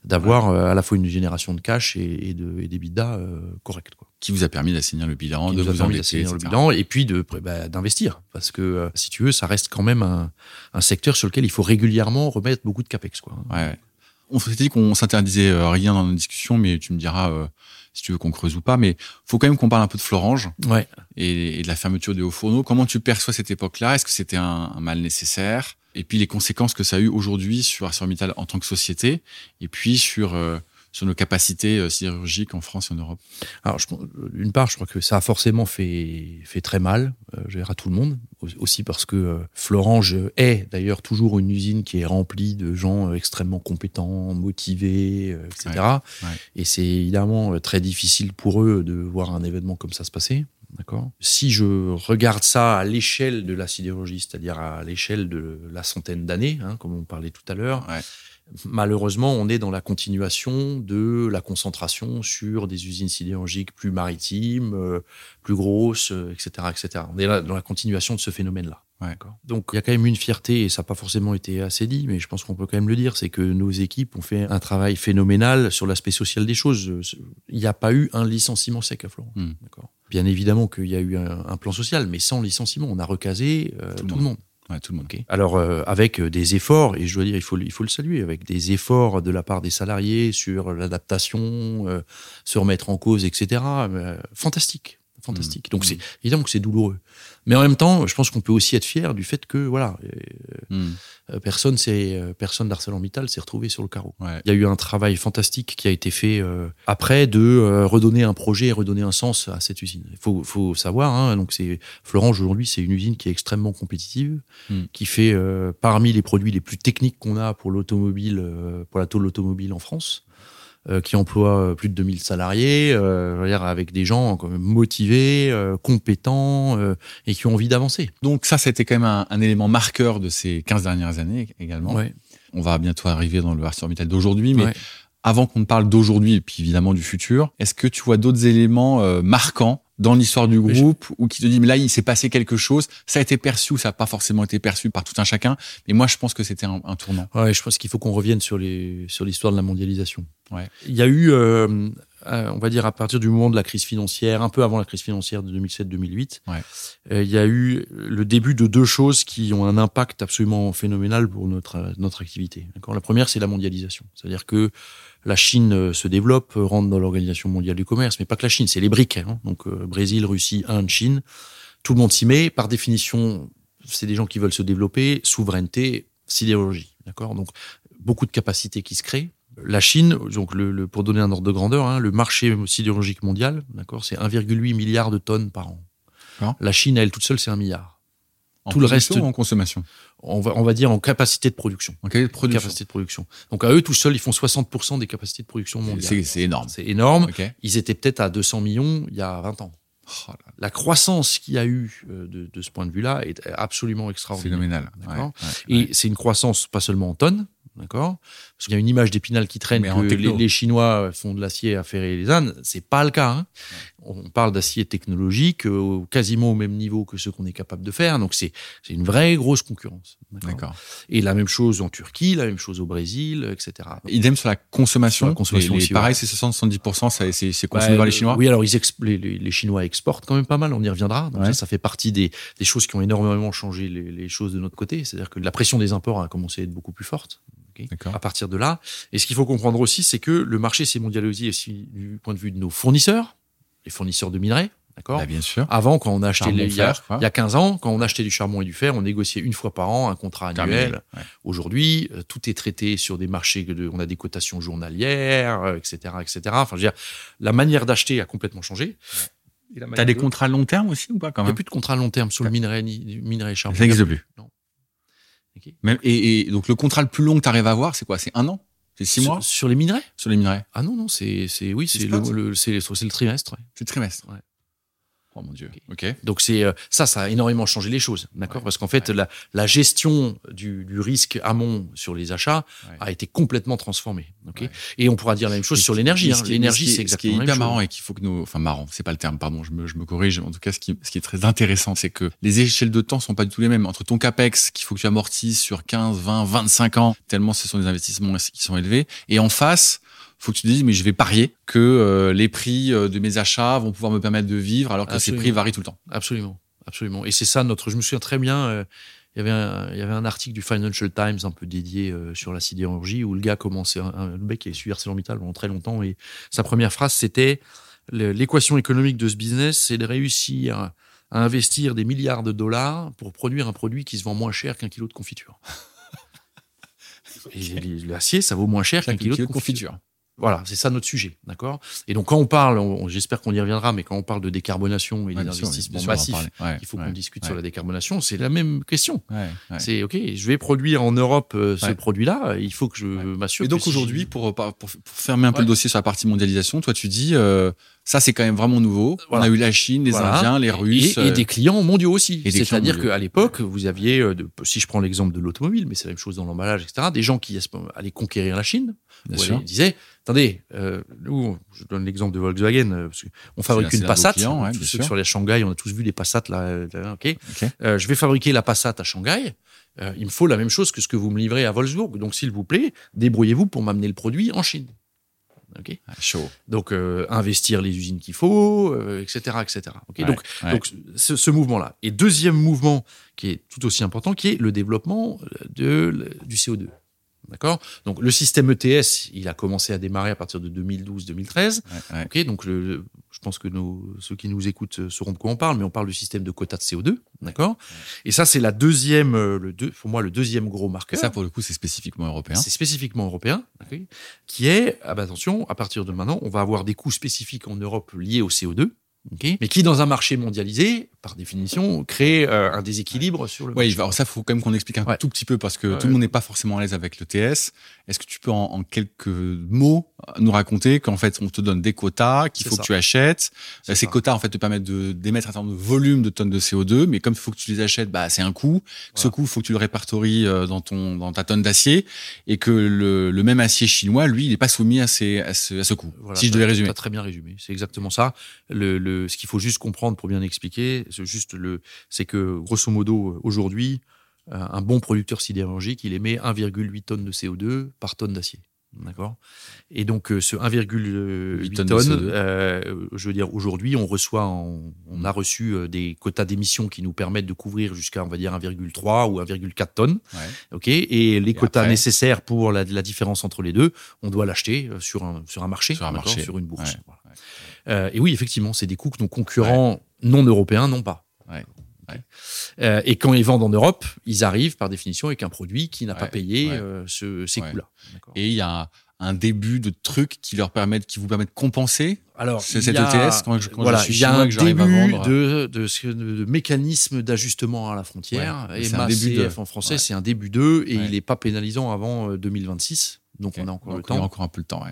[0.05, 3.17] d'avoir euh, à la fois une génération de cash et, et de et des bidas
[3.19, 3.93] euh, correctes.
[4.27, 7.25] Qui vous a permis d'assainir le bilan, de vous d'assainir le bilan et puis de
[7.43, 10.33] bah, d'investir parce que euh, si tu veux ça reste quand même un,
[10.75, 13.35] un secteur sur lequel il faut régulièrement remettre beaucoup de capex quoi.
[13.51, 13.79] Ouais.
[14.31, 17.47] On s'était dit qu'on s'interdisait euh, rien dans nos discussions, mais tu me diras euh,
[17.95, 18.77] si tu veux qu'on creuse ou pas.
[18.77, 20.89] Mais faut quand même qu'on parle un peu de Florange Ouais.
[21.17, 22.65] et, et de la fermeture des hauts fourneaux.
[22.65, 23.95] Comment tu perçois cette époque-là?
[23.95, 25.77] Est-ce que c'était un, un mal nécessaire?
[25.95, 29.23] Et puis les conséquences que ça a eu aujourd'hui sur ArcelorMittal en tant que société,
[29.61, 30.59] et puis sur euh,
[30.97, 33.21] sur nos capacités euh, sidérurgiques en France et en Europe.
[33.65, 33.79] Alors
[34.33, 37.75] d'une part je crois que ça a forcément fait fait très mal euh, je à
[37.75, 41.99] tout le monde Au- aussi parce que euh, Florange est d'ailleurs toujours une usine qui
[42.01, 45.99] est remplie de gens euh, extrêmement compétents motivés euh, etc.
[46.23, 46.29] ouais.
[46.55, 50.11] Et c'est évidemment euh, très difficile pour eux de voir un événement comme ça se
[50.11, 50.47] passer
[50.79, 51.11] D'accord?
[51.21, 56.27] Si je regarde ça à l'échelle de la sidérurgie, c'est-à-dire à, l'échelle de la centaine
[56.27, 57.87] d'années, hein, comme on parlait tout à l'heure,
[58.65, 64.75] malheureusement, on est dans la continuation de la concentration sur des usines sidérurgiques plus maritimes,
[64.75, 65.01] euh,
[65.43, 67.05] plus grosses, etc., euh, etc.
[67.13, 68.83] On est là dans la continuation de ce phénomène-là.
[69.45, 71.87] Donc il y a quand même une fierté, et ça n'a pas forcément été assez
[71.87, 74.23] dit, mais je pense qu'on peut quand même le dire, c'est que nos équipes ont
[74.23, 76.91] fait un travail phénoménal sur l'aspect social des choses.
[77.49, 79.33] Il n'y a pas eu un licenciement sec à Florent.
[79.37, 79.53] Hmm.
[80.09, 83.75] Bien évidemment qu'il y a eu un, plan social, mais sans licenciement, on a recasé
[83.83, 84.39] euh, tout, le monde.
[85.29, 88.45] Alors euh, avec euh, des efforts, et je dois dire, il faut, le saluer, avec
[88.45, 92.03] des efforts de la part des salariés sur l'adaptation,
[92.45, 93.63] se remettre en cause, etc.
[94.33, 95.71] fantastique fantastique.
[95.71, 96.23] Donc, c'est mmh.
[96.25, 96.99] évidemment que c'est douloureux.
[97.47, 99.97] Mais en même temps, je pense qu'on peut aussi être fier du fait que, voilà,
[100.05, 100.93] euh, mmh.
[101.33, 104.15] euh, personne, c'est, euh, personne d'ArcelorMittal s'est retrouvé sur le carreau.
[104.21, 106.43] Il y a eu un travail fantastique qui a été fait
[106.87, 110.05] après de redonner un projet et redonner un sens à cette usine.
[110.11, 113.73] Il faut, faut, savoir, hein, donc c'est, Florange aujourd'hui, c'est une usine qui est extrêmement
[113.73, 114.83] compétitive, mmh.
[114.93, 115.35] qui fait
[115.81, 118.43] parmi les produits les plus techniques qu'on a pour l'automobile,
[118.91, 120.26] pour la tôle automobile en France.
[120.89, 125.53] Euh, qui emploie euh, plus de 2000 salariés, euh, avec des gens quand même motivés,
[125.83, 126.79] compétents
[127.27, 128.11] et qui ont envie d'avancer.
[128.23, 131.95] Donc ça, c'était quand même un, élément marqueur de ces 15 dernières années également.
[131.95, 132.15] Ouais.
[132.53, 134.73] On va bientôt arriver dans le ArcelorMittal d'aujourd'hui, mais
[135.25, 138.47] avant qu'on ne parle d'aujourd'hui et puis évidemment du futur, est-ce que tu vois d'autres
[138.47, 142.31] éléments marquants dans l'histoire du groupe ou qui te dit mais là il s'est passé
[142.31, 142.89] quelque chose.
[143.07, 145.57] Ça a été perçu ou ça n'a pas forcément été perçu par tout un chacun.
[145.89, 147.29] Mais moi je pense que c'était un, tournant.
[147.35, 150.25] Ouais je pense qu'il faut qu'on revienne sur les sur l'histoire de la mondialisation.
[150.53, 150.69] Ouais.
[150.87, 151.91] il y a eu euh,
[152.27, 154.79] euh, on va dire à partir du moment de la crise financière un peu avant
[154.79, 156.63] la crise financière de 2007-2008 ouais.
[157.11, 160.73] Euh, il y a eu le début de deux choses qui ont un impact absolument
[160.73, 162.69] phénoménal pour notre notre activité.
[162.87, 164.07] La première c'est la mondialisation.
[164.15, 164.71] C'est à dire que
[165.27, 168.45] la Chine euh, se développe, euh, rentre dans l'Organisation mondiale du commerce, mais pas que
[168.45, 169.19] la Chine, c'est les briques.
[169.19, 169.41] Hein.
[169.45, 171.21] donc euh, Brésil, Russie, Inde, Chine.
[171.83, 172.49] Tout le monde s'y met.
[172.49, 173.51] Par définition,
[173.85, 175.21] c'est des gens qui veulent se développer.
[175.25, 176.97] Souveraineté, sidérurgie.
[177.05, 177.35] D'accord?
[177.35, 177.49] Donc
[177.99, 179.33] beaucoup de capacités qui se créent.
[179.63, 183.65] La Chine, donc le, pour donner un ordre de grandeur, hein, le marché sidérurgique mondial,
[183.71, 185.83] d'accord, c'est 1,8 milliard de tonnes par an.
[186.61, 187.99] La Chine, elle toute seule, c'est un milliard.
[188.67, 189.83] En Tout le reste en consommation?
[190.27, 191.95] On va, on va dire en capacité de production.
[192.03, 193.27] En capacité de production.
[193.51, 196.25] Donc à eux tout seuls, ils font 60% des capacités de production mondiales.
[196.25, 196.69] C'est énorme.
[196.69, 197.29] C'est énorme.
[197.63, 199.73] Ils étaient peut-être à 200 millions il y a 20 ans.
[200.29, 203.45] Oh la croissance qu'il y a eu euh, de, de ce point de vue-là est
[203.55, 204.57] absolument extraordinaire.
[204.57, 205.33] Phénoménal.
[205.69, 208.19] Et c'est une croissance pas seulement en tonnes, D'accord
[208.57, 211.77] Parce qu'il y a une image d'épinal qui traîne que les, Chinois font de l'acier
[211.77, 212.55] à ferrer les ânes.
[212.63, 213.31] C'est pas le cas.
[213.31, 213.47] Hein.
[214.07, 217.91] On parle d'acier technologique euh, quasiment au même niveau que ce qu'on est capable de
[217.91, 218.19] faire.
[218.19, 218.53] Donc c'est
[218.89, 220.19] une vraie grosse concurrence.
[220.33, 220.75] D'accord.
[221.09, 223.89] Et la même chose en Turquie, la même chose au Brésil, etc.
[224.09, 225.29] Idem sur la consommation.
[225.29, 228.37] la consommation aussi, pareil, c'est 60-70%, c'est consommé par les Chinois.
[228.37, 230.73] Oui, alors ils les, Chinois exportent quand même pas mal.
[230.73, 231.31] On y reviendra.
[231.31, 234.53] Donc ça, ça, fait partie des, des, choses qui ont énormément changé les, les choses
[234.53, 235.05] de notre côté.
[235.05, 237.41] C'est-à-dire que la pression des imports a commencé à être beaucoup plus forte
[238.13, 238.81] à partir de là.
[239.13, 242.35] Et ce qu'il faut comprendre aussi, c'est que le marché s'est mondialisé aussi du point
[242.35, 243.36] de vue de nos fournisseurs,
[243.87, 244.71] les fournisseurs de minerais.
[244.97, 245.19] D'accord?
[245.19, 245.67] Bah, Bien sûr.
[245.69, 248.01] Avant, quand on a acheté, il, y a, il, y a, 15 ans, quand on
[248.01, 251.03] achetait du charbon et du fer, on négociait une fois par an un contrat annuel.
[251.45, 255.99] Aujourd'hui, euh, tout est traité sur des marchés, de, on a des cotations journalières, etc.,
[256.15, 256.41] euh, etc.
[256.47, 256.99] Enfin, je veux dire,
[257.41, 258.97] la manière d'acheter a complètement changé.
[259.75, 261.65] Tu as des contrats long terme aussi ou pas quand même Il n'y a plus
[261.65, 263.77] de contrats long terme sur le minerai, ni, minerai et charbon.
[263.77, 264.27] Ça n'existe plus.
[264.39, 264.49] Non.
[265.83, 268.19] Même, et, donc le contrat le plus long que tu arrives à avoir, c'est quoi?
[268.19, 268.65] C'est un an?
[268.97, 270.03] C'est six mois sur, les minerais?
[270.17, 270.65] Sur les minerais.
[270.73, 273.57] Ah non non, c'est c'est oui, c'est le, le c'est le trimestre.
[273.75, 274.27] C'est le trimestre.
[274.29, 274.39] Ouais.
[275.39, 275.71] Oh mon dieu.
[275.93, 276.07] Ok.
[276.25, 278.63] Donc c'est euh, ça, ça a énormément changé les choses, d'accord?
[278.63, 282.65] Parce qu'en fait, la, la, gestion du, du, risque amont sur les achats
[283.01, 284.33] a été complètement transformée.
[284.49, 284.69] Ok?
[284.97, 286.33] Et on pourra dire la même chose sur l'énergie.
[286.33, 286.43] Hein.
[286.47, 288.87] L'énergie, c'est exactement Ce qui est hyper marrant et qu'il faut que nous, enfin marrant,
[288.91, 290.39] c'est pas le terme, pardon, je me, je me corrige.
[290.39, 293.01] En tout cas, ce qui, ce qui est très intéressant, c'est que les échelles de
[293.03, 293.85] temps sont pas du tout les mêmes.
[293.85, 297.69] Entre ton capex qu'il faut que tu amortisses sur 15, 20, 25 ans, tellement ce
[297.69, 300.01] sont des investissements qui sont élevés, et en face
[300.39, 303.19] faut que tu te dises mais je vais parier que euh, les prix euh, de
[303.19, 305.87] mes achats vont pouvoir me permettre de vivre alors que ces prix varient tout le
[305.87, 305.99] temps.
[306.11, 307.25] Absolument, absolument.
[307.25, 307.91] Et c'est ça notre.
[307.91, 308.67] Je me souviens très bien.
[308.67, 308.85] Euh,
[309.35, 312.15] il y, avait un, il y avait un article du Financial Times un peu dédié
[312.33, 315.53] sur la sidérurgie où le gars commençait, un, le mec qui est suivi ArcelorMittal pendant
[315.53, 316.17] très longtemps et
[316.51, 317.61] sa première phrase c'était
[318.11, 320.91] l'équation économique de ce business c'est de réussir
[321.31, 324.77] à investir des milliards de dollars pour produire un produit qui se vend moins cher
[324.77, 325.61] qu'un kilo de confiture.
[327.53, 329.99] Et l'acier, ça vaut moins cher qu'un kilo, de confiture.
[330.39, 331.81] Voilà, c'est ça notre sujet, d'accord?
[332.09, 335.31] Et donc quand on parle, j'espère qu'on y reviendra, mais quand on parle de décarbonation
[335.31, 339.23] et des investissements massifs, il faut qu'on discute sur la décarbonation, c'est la même question.
[339.79, 343.65] C'est ok, je vais produire en Europe euh, ce produit-là, il faut que je m'assure.
[343.65, 346.93] Et donc aujourd'hui, pour, pour, fermer un peu le dossier sur la partie mondialisation, toi
[346.93, 347.73] tu dis, euh,
[348.05, 349.17] Ça, c'est quand même vraiment nouveau.
[349.31, 351.19] On a eu la Chine, les Indiens, les Russes.
[351.19, 352.43] Et, des clients mondiaux aussi.
[352.51, 354.23] C'est-à-dire qu'à l'époque, vous aviez,
[354.63, 357.23] si je prends l'exemple de l'automobile, mais c'est la même chose dans l'emballage, etc., des
[357.23, 357.59] gens qui
[357.95, 358.95] allaient conquérir la Chine.
[359.29, 359.63] Bien sûr.
[359.63, 360.63] Disaient, attendez,
[361.23, 363.25] nous, je donne l'exemple de Volkswagen, parce
[363.57, 364.35] on fabrique une Passat.
[364.73, 366.87] sur les Shanghai, on a tous vu les Passat là.
[367.13, 367.37] ok.
[367.81, 369.55] je vais fabriquer la Passat à Shanghai.
[370.17, 372.19] il me faut la même chose que ce que vous me livrez à Wolfsburg.
[372.19, 374.89] Donc, s'il vous plaît, débrouillez-vous pour m'amener le produit en Chine.
[376.07, 376.49] Ah, chaud.
[376.69, 379.83] Donc euh, investir les usines qu'il faut, etc., euh, etc.
[380.19, 380.87] donc, donc
[381.17, 381.97] ce, mouvement-là.
[382.03, 383.05] Et deuxième mouvement
[383.37, 385.39] qui est tout aussi important, qui est le développement
[385.75, 386.89] de, du CO2.
[387.49, 391.83] D'accord Donc le système ETS, il a commencé à démarrer à partir de 2012-2013.
[392.25, 393.05] ok donc le,
[393.37, 395.85] je pense que nos, ceux qui nous écoutent euh, sauront de quoi on parle, mais
[395.85, 397.77] on parle du système de quotas de CO2, d'accord
[398.25, 401.21] Et ça, c'est la deuxième, euh, le deux, pour moi, le deuxième gros marqueur.
[401.21, 402.57] Ça, pour le coup, c'est spécifiquement européen.
[402.57, 403.63] C'est spécifiquement européen,
[404.47, 407.69] qui est, ah bah, attention, à partir de maintenant, on va avoir des coûts spécifiques
[407.69, 408.91] en Europe liés au CO2,
[409.61, 413.89] mais qui, dans un marché mondialisé, par définition, crée euh, un déséquilibre sur le marché.
[413.89, 416.07] Oui, alors ça, faut quand même qu'on explique un tout petit peu parce que tout
[416.07, 417.73] le monde n'est pas forcément à l'aise avec le TS.
[418.09, 420.07] Est-ce que tu peux en, quelques mots
[420.39, 423.51] nous raconter qu'en fait, on te donne des quotas qu'il faut que tu achètes.
[423.83, 426.61] Ces quotas, en fait, te permettent d'émettre un certain nombre de volume de tonnes de
[426.61, 428.83] CO2, mais comme il faut que tu les achètes, bah, c'est un coût.
[429.15, 432.07] Ce coût, il faut que tu le répertories euh, dans ton dans ta tonne d'acier
[432.47, 435.55] et que le, le, même acier chinois, lui, il n'est pas soumis à, ces, à,
[435.55, 436.13] ce, à ce coût.
[436.35, 436.93] si je devais résumer.
[436.95, 437.57] très bien résumé.
[437.59, 438.35] C'est exactement ça.
[438.71, 442.91] Le, le ce qu'il faut juste comprendre pour bien expliquer, juste le, c'est que grosso
[442.91, 444.01] modo aujourd'hui,
[444.53, 448.61] euh, un bon producteur sidérurgique, il émet 1,8 tonnes de CO2 par tonne d'acier.
[448.93, 449.37] D'accord?
[449.91, 455.31] Et donc, euh, ce 1,8 tonnes, euh, je veux dire, aujourd'hui, on reçoit, on, a
[455.33, 459.41] reçu des quotas d'émissions qui nous permettent de couvrir jusqu'à, on va dire, 1,3 ou
[459.41, 460.21] 1,4 tonnes.
[460.73, 460.87] OK?
[460.87, 465.43] Et les quotas nécessaires pour la, différence entre les deux, on doit l'acheter sur un,
[465.47, 466.41] sur un marché, sur, un marché.
[466.41, 466.97] sur une bourse.
[467.89, 471.27] et oui, effectivement, c'est des coûts que nos concurrents non européens n'ont pas.
[472.81, 476.07] Euh, et quand ils vendent en Europe, ils arrivent par définition avec un produit qui
[476.07, 477.89] n'a pas payé euh, ce, ces coûts-là.
[478.35, 480.71] Et il y a un début de trucs qui leur
[481.07, 482.19] qui vous permettent de compenser.
[482.37, 486.45] Alors, cette ETS quand, je, voilà, suis il y a un début de, de, de,
[486.45, 488.69] mécanisme d'ajustement à la frontière.
[488.75, 492.37] et un début en français, c'est un début 2 et il n'est pas pénalisant avant
[492.37, 493.21] 2026.
[493.21, 494.23] Euh, Donc on a encore le temps.
[494.23, 494.85] Encore un peu le temps,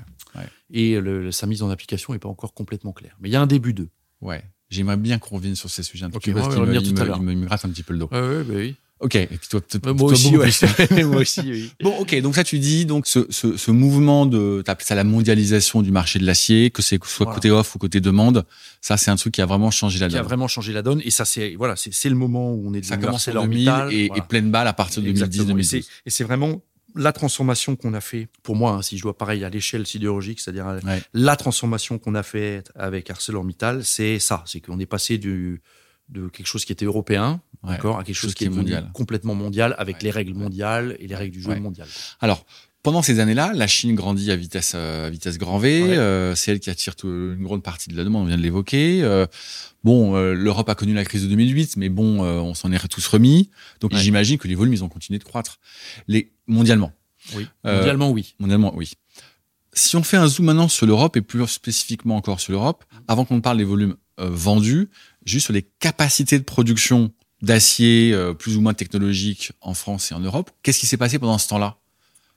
[0.70, 0.98] Et
[1.30, 3.16] sa mise en application n'est pas encore complètement claire.
[3.20, 3.90] Mais il y a un début 2.
[4.22, 4.42] Ouais.
[4.70, 7.04] J'aimerais bien qu'on revienne sur ces sujets un petit peu parce qu'il me, tout à
[7.04, 7.18] l'heure.
[7.20, 8.08] il me gratte un petit peu le dos.
[8.10, 8.76] Ah ouais, bah oui.
[9.00, 10.48] Ok, et puis toi, toi moi, aussi, ouais.
[11.04, 11.70] moi aussi, oui.
[11.82, 15.04] Bon, ok, donc ça tu dis donc ce, ce, ce mouvement de, t'appelles ça la
[15.04, 18.46] mondialisation du marché de l'acier, que c'est soit côté offre ou côté demande,
[18.80, 20.14] ça c'est un truc qui a vraiment changé la donne.
[20.14, 22.72] Qui a vraiment changé la donne, et ça c'est voilà, c'est le moment où on
[22.72, 22.84] est.
[22.84, 25.84] Ça commence en 2000 et, et, pleine balle à partir de 2010-2012.
[26.06, 26.62] Et c'est vraiment
[26.94, 30.40] la transformation qu'on a fait, pour moi, hein, si je vois pareil à l'échelle sidérurgique,
[30.40, 30.80] c'est-à-dire euh,
[31.12, 35.60] la transformation qu'on a fait avec ArcelorMittal, c'est ça, c'est qu'on est passé du,
[36.08, 38.90] de quelque chose qui était européen, d'accord, à quelque chose, qui, est mondial.
[38.92, 41.88] complètement mondial, avec les règles mondiales et les règles du jeu mondial.
[42.20, 42.44] Alors,
[42.84, 45.96] pendant ces années-là, la Chine grandit à vitesse, euh, à vitesse grand V.
[45.96, 48.24] Euh, c'est elle qui attire une grande partie de la demande.
[48.24, 49.02] On vient de l'évoquer.
[49.02, 49.26] Euh,
[49.84, 53.50] bon, l'Europe a connu la crise de 2008, mais bon, on s'en est tous remis.
[53.80, 55.58] Donc j'imagine que les volumes ils ont continué de croître.
[56.08, 56.92] Les mondialement.
[57.34, 57.48] Oui.
[57.64, 58.34] mondialement, oui.
[58.38, 58.92] Mondialement, oui.
[59.72, 63.24] Si on fait un zoom maintenant sur l'Europe et plus spécifiquement encore sur l'Europe, avant
[63.24, 64.90] qu'on parle des volumes vendus,
[65.24, 70.20] juste sur les capacités de production d'acier plus ou moins technologiques en France et en
[70.20, 71.78] Europe, qu'est-ce qui s'est passé pendant ce temps-là?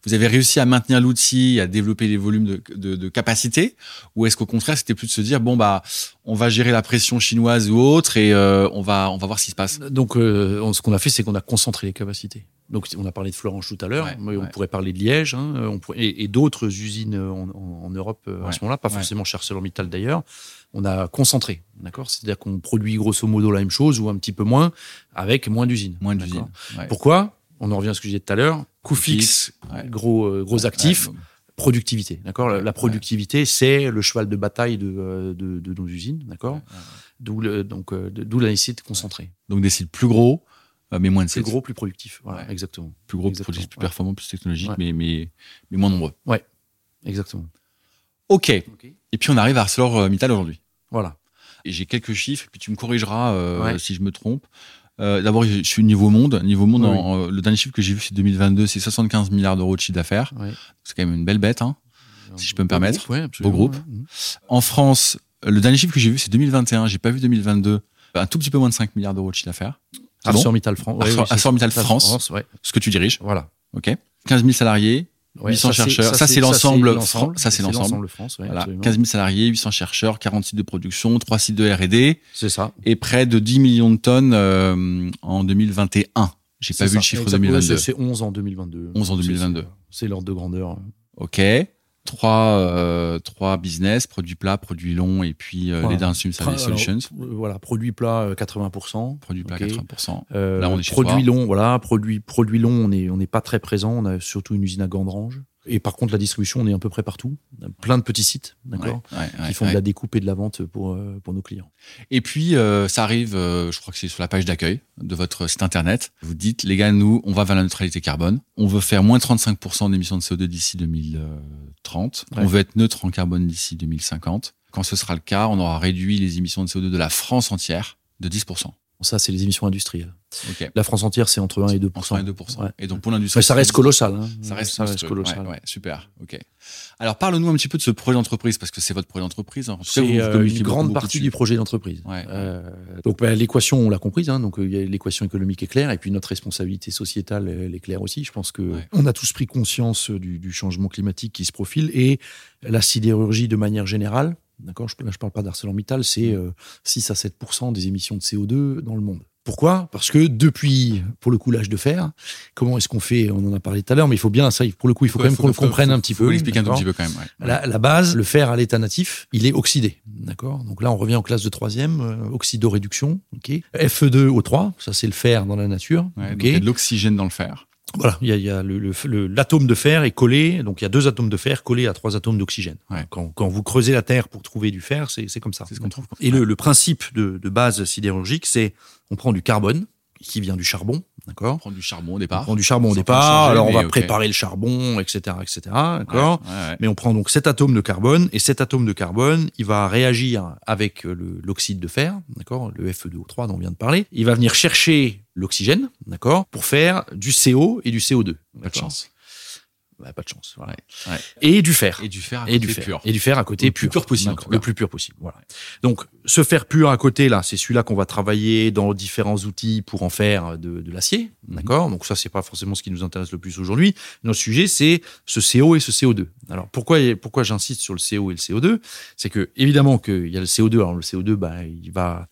[0.07, 3.75] Vous avez réussi à maintenir l'outil, à développer les volumes de, de, de capacité,
[4.15, 5.83] ou est-ce qu'au contraire c'était plus de se dire bon bah
[6.23, 9.37] on va gérer la pression chinoise ou autre et euh, on va on va voir
[9.37, 9.79] ce qui se passe.
[9.79, 12.45] Donc euh, ce qu'on a fait c'est qu'on a concentré les capacités.
[12.69, 15.33] Donc on a parlé de Florange tout à l'heure, mais on pourrait parler de Liège,
[15.33, 17.49] hein, on pourrait, et, d'autres usines en,
[17.85, 20.23] en, Europe euh, à ce moment-là, pas forcément chez ArcelorMittal d'ailleurs.
[20.73, 22.09] On a concentré, d'accord?
[22.09, 24.71] C'est-à-dire qu'on produit grosso modo la même chose ou un petit peu moins
[25.15, 25.97] avec moins d'usines.
[26.01, 26.47] Moins d'usines.
[26.89, 27.36] Pourquoi?
[27.59, 29.53] On en revient à ce que je disais tout à l'heure, coût fixe,
[29.85, 31.09] gros, euh, gros actifs,
[31.55, 32.21] productivité.
[32.23, 36.23] D'accord La productivité, c'est le cheval de bataille de, euh, de, nos usines.
[36.27, 36.61] D'accord
[37.19, 39.31] D'où donc euh, d'où la nécessité de concentrer.
[39.49, 40.45] Donc des sites plus gros,
[40.91, 41.41] mais moins de sites.
[41.41, 42.21] Plus gros, plus productifs.
[42.23, 42.93] Voilà, exactement.
[43.07, 45.29] Plus gros, plus plus performants, plus technologiques, mais, mais,
[45.71, 46.13] mais moins nombreux.
[46.25, 46.45] Ouais,
[47.05, 47.47] exactement.
[48.29, 48.49] Ok.
[48.49, 50.61] Et puis on arrive à ArcelorMittal aujourd'hui.
[50.91, 51.17] Voilà.
[51.65, 54.45] Et j'ai quelques chiffres, puis tu me corrigeras si je me trompe.
[54.99, 56.41] Euh, D'abord, je suis niveau monde.
[56.43, 59.75] Niveau monde, euh, le dernier chiffre que j'ai vu, c'est 2022, c'est 75 milliards d'euros
[59.75, 60.33] de chiffre d'affaires.
[60.83, 61.75] C'est quand même une belle bête, hein,
[62.35, 63.05] si je peux me permettre.
[63.05, 63.75] Groupe, Beau groupe.
[64.47, 66.87] En France, le dernier chiffre que j'ai vu, c'est 2021.
[66.87, 67.81] J'ai pas vu 2022.
[68.15, 69.79] Un tout petit peu moins de 5 milliards d'euros de chiffre d'affaires.
[70.25, 71.03] ArcelorMittal France.
[71.29, 72.07] ArcelorMittal France.
[72.07, 72.31] France
[72.63, 73.19] ce que tu diriges.
[73.21, 73.49] Voilà.
[73.73, 73.95] OK.
[74.27, 75.07] 15 000 salariés,
[75.41, 76.15] Ouais, 800 ça, c'est- chercheurs.
[76.15, 76.99] ça, c'est- l'ensemble.
[77.35, 78.07] Ça, c'est l'ensemble.
[78.39, 78.61] Voilà.
[78.61, 78.81] absolument.
[78.81, 82.71] 15 000 salariés, 800 chercheurs, 40 sites de production, 3 sites de R&D C'est ça.
[82.85, 86.31] et près de 10 millions de tonnes euh, en 2021.
[86.59, 87.51] J'ai pas vu le chiffre Exactement.
[87.51, 87.77] 2022.
[87.77, 88.91] C'est 11 en 2022.
[88.95, 89.61] 11 en Donc, c'est- 2022.
[89.61, 89.67] c'est-
[89.99, 90.77] C'est l'ordre de grandeur.
[91.17, 91.39] Ok.
[92.07, 95.95] Trois, euh, trois business, produits plats, produits longs et puis euh, Voilà.
[95.95, 97.09] les downstream service Alors, solutions.
[97.19, 99.19] euh, Voilà, produit plat euh, 80%.
[99.19, 99.63] Produits plats Ok.
[99.63, 100.23] 80%.
[100.33, 101.35] Euh, Là, on est chez produit toi.
[101.35, 103.91] long, voilà, produit produit long, on est on n'est pas très présent.
[103.91, 105.41] On a surtout une usine à Gandrange.
[105.67, 107.37] Et par contre, la distribution, on est à peu près partout.
[107.81, 110.33] Plein de petits sites, d'accord, Ouais, ouais, qui font de la découpe et de la
[110.33, 111.69] vente pour euh, pour nos clients.
[112.11, 115.15] Et puis, euh, ça arrive, euh, je crois que c'est sur la page d'accueil de
[115.15, 116.11] votre site internet.
[116.21, 118.39] Vous dites, les gars, nous, on va vers la neutralité carbone.
[118.55, 122.25] On veut faire moins 35% d'émissions de CO2 d'ici 2030.
[122.31, 122.43] Ouais.
[122.43, 124.53] On veut être neutre en carbone d'ici 2050.
[124.71, 127.51] Quand ce sera le cas, on aura réduit les émissions de CO2 de la France
[127.51, 128.71] entière de 10%.
[129.01, 130.13] Ça, c'est les émissions industrielles.
[130.49, 130.71] Ok.
[130.73, 132.63] La France entière, c'est entre 1 et 2 Entre 1 et 2%.
[132.63, 132.69] Ouais.
[132.79, 133.43] Et donc, pour l'industrie.
[133.43, 134.15] Ça reste colossal.
[134.15, 134.27] Hein.
[134.41, 135.41] Ça reste, ça reste colossal.
[135.41, 136.09] Ouais, ouais, super.
[136.21, 136.37] Ok.
[136.99, 139.69] Alors, parle-nous un petit peu de ce projet d'entreprise parce que c'est votre projet d'entreprise.
[139.69, 141.23] En cas, C'est euh, une beaucoup, grande beaucoup partie dessus.
[141.23, 142.01] du projet d'entreprise.
[142.05, 142.25] Ouais.
[142.27, 142.69] Euh,
[143.03, 144.29] donc bah, l'équation, on l'a comprise.
[144.29, 148.01] Hein, donc euh, l'équation économique est claire, et puis notre responsabilité sociétale, elle est claire
[148.01, 148.23] aussi.
[148.23, 151.91] Je pense que on a tous pris conscience du, du changement climatique qui se profile
[151.93, 152.19] et
[152.63, 154.35] la sidérurgie de manière générale.
[154.59, 156.35] D'accord, je, là je parle pas d'ArcelorMittal, c'est Mm.
[156.47, 156.51] euh,
[156.83, 157.35] 6 à 7
[157.73, 159.21] des émissions de CO2 dans le monde.
[159.43, 159.87] Pourquoi?
[159.93, 162.11] Parce que depuis, pour le coup, l'âge de fer,
[162.53, 163.31] comment est-ce qu'on fait?
[163.31, 164.65] On en a parlé tout à l'heure, mais il faut bien ça.
[164.77, 166.25] Pour le coup, il faut Ouais, quand même qu'on le comprenne faut- un petit faut
[166.25, 166.31] peu.
[166.31, 167.13] l'expliquer un petit peu quand même.
[167.15, 167.47] ouais.
[167.47, 170.01] la, la base, le fer à l'état natif, il est oxydé.
[170.05, 170.65] D'accord?
[170.65, 173.21] Donc là, on revient en classe de troisième, euh, oxydoréduction.
[173.37, 173.61] ok?
[173.75, 176.09] Fe2O3, ça c'est le fer dans la nature.
[176.17, 176.31] Ouais, ok?
[176.31, 177.66] donc il y a de l'oxygène dans le fer.
[177.95, 180.61] Voilà, il y a, il y a le- le- le- l'atome de fer est collé,
[180.63, 182.77] donc il y a deux atomes de fer collés à trois atomes d'oxygène.
[182.89, 183.05] Ouais.
[183.09, 185.65] Quand, quand vous creusez la terre pour trouver du fer, c'est c'est comme ça.
[185.67, 186.05] C'est ce qu'on trouve.
[186.19, 188.73] Et le, le principe de, de base sidérurgique, c'est
[189.09, 189.85] on prend du carbone
[190.21, 192.43] qui vient du charbon, d'accord On prend du charbon au On départ.
[192.43, 196.41] prend du charbon au départ, changer, alors on va préparer le charbon, etc., etc., d'accord
[196.45, 196.77] Ouais, ouais, ouais.
[196.79, 199.87] mais on prend donc cet atome de carbone, et cet atome de carbone, il va
[199.87, 204.07] réagir avec euh, l'oxyde de fer, d'accord, le Fe2O3 dont on vient de parler.
[204.11, 208.35] Il va venir chercher l'oxygène, d'accord, pour faire du CO et du CO2.
[208.61, 209.09] Pas de chance.
[209.99, 210.53] Bah, pas de chance.
[210.57, 210.75] Voilà.
[211.07, 211.17] Ouais.
[211.41, 211.99] Et du fer.
[212.03, 212.85] Et du fer à Et du côté fer.
[212.85, 213.01] pur.
[213.03, 214.01] Et du fer à côté Le plus pur.
[214.01, 214.51] pur possible, D'accord.
[214.51, 215.17] Le plus pur possible.
[215.19, 215.39] Voilà.
[215.81, 219.81] Donc, ce fer pur à côté, là, c'est celui-là qu'on va travailler dans différents outils
[219.81, 221.31] pour en faire de, de l'acier.
[221.47, 221.55] Mhm.
[221.55, 221.89] D'accord?
[221.89, 223.95] Donc, ça, c'est pas forcément ce qui nous intéresse le plus aujourd'hui.
[224.23, 226.27] Notre sujet, c'est ce CO et ce CO2.
[226.49, 228.79] Alors, pourquoi, pourquoi j'insiste sur le CO et le CO2?
[229.15, 230.75] C'est que, évidemment, qu'il y a le CO2.
[230.75, 232.27] Alors, le CO2, bah, il va,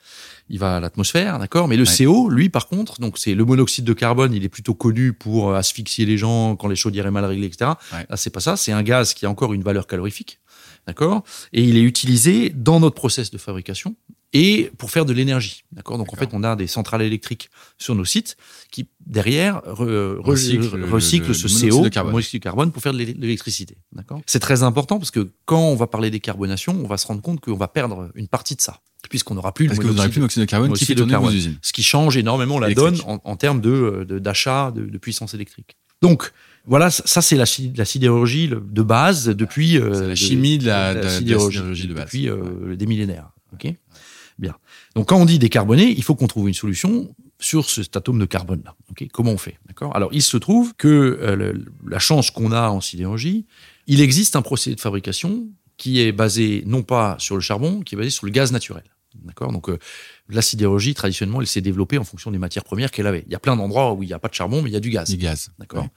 [0.50, 1.68] il va à l'atmosphère, d'accord?
[1.68, 2.06] Mais le Ouais.
[2.06, 5.52] CO, lui, par contre, donc c'est le monoxyde de carbone, il est plutôt connu pour
[5.52, 7.72] euh, asphyxier les gens quand les chaudières est mal réglées, etc.
[7.94, 8.06] Ouais.
[8.10, 10.40] Là, c'est pas ça, c'est un gaz qui a encore une valeur calorifique,
[10.88, 11.24] d'accord?
[11.54, 13.96] Et il est utilisé dans notre process de fabrication
[14.34, 15.98] et pour faire de l'énergie, d'accord?
[15.98, 18.36] Donc en fait, on a des centrales électriques sur nos sites
[18.72, 22.10] qui derrière re- re- Recycle le- recyclent le- ce CO, de carbone.
[22.12, 24.22] le monoxyde de carbone, pour faire de l'é- de l'électricité, d'accord?
[24.26, 27.40] C'est très important parce que quand on va parler décarbonation, on va se rendre compte
[27.40, 30.10] qu'on va perdre une partie de ça, puisqu'on n'aura plus Parce le que vous n'aurez
[30.10, 31.34] plus monoxyde d'oxyde de carbone qui monoxyde fait de carbone.
[31.34, 31.58] usines.
[31.62, 32.98] ce qui change énormément la Électrique.
[32.98, 35.78] donne en, en termes de de- d'achat de, de puissance électrique.
[36.02, 36.34] Donc
[36.68, 41.00] voilà, ça c'est la, sidérurgie de base depuis euh, la de- chimie de la, de-
[41.00, 42.06] de la sidérurgie de base.
[42.06, 43.30] depuis euh, des millénaires.
[43.54, 43.74] Ok,
[44.40, 44.56] bien.
[44.96, 48.26] Donc quand on dit décarboner, il faut qu'on trouve une solution sur cet atome de
[48.26, 48.76] carbone là.
[48.90, 49.96] Ok, comment on fait D'accord?
[49.96, 50.88] Alors il se trouve que
[51.22, 53.46] euh, le- la chance qu'on a en sidérurgie,
[53.88, 55.48] il existe un procédé de fabrication
[55.78, 58.84] qui est basé non pas sur le charbon, qui est basé sur le gaz naturel.
[59.24, 59.52] D'accord?
[59.52, 59.80] Donc, euh,
[60.30, 63.24] la sidérurgie, traditionnellement, elle s'est développée en fonction des matières premières qu'elle avait.
[63.28, 64.78] Il y a plein d'endroits où il n'y a pas de charbon, mais il y
[64.78, 65.10] a du gaz.
[65.10, 65.52] Du gaz.
[65.60, 65.84] D'accord?
[65.84, 65.90] Ouais.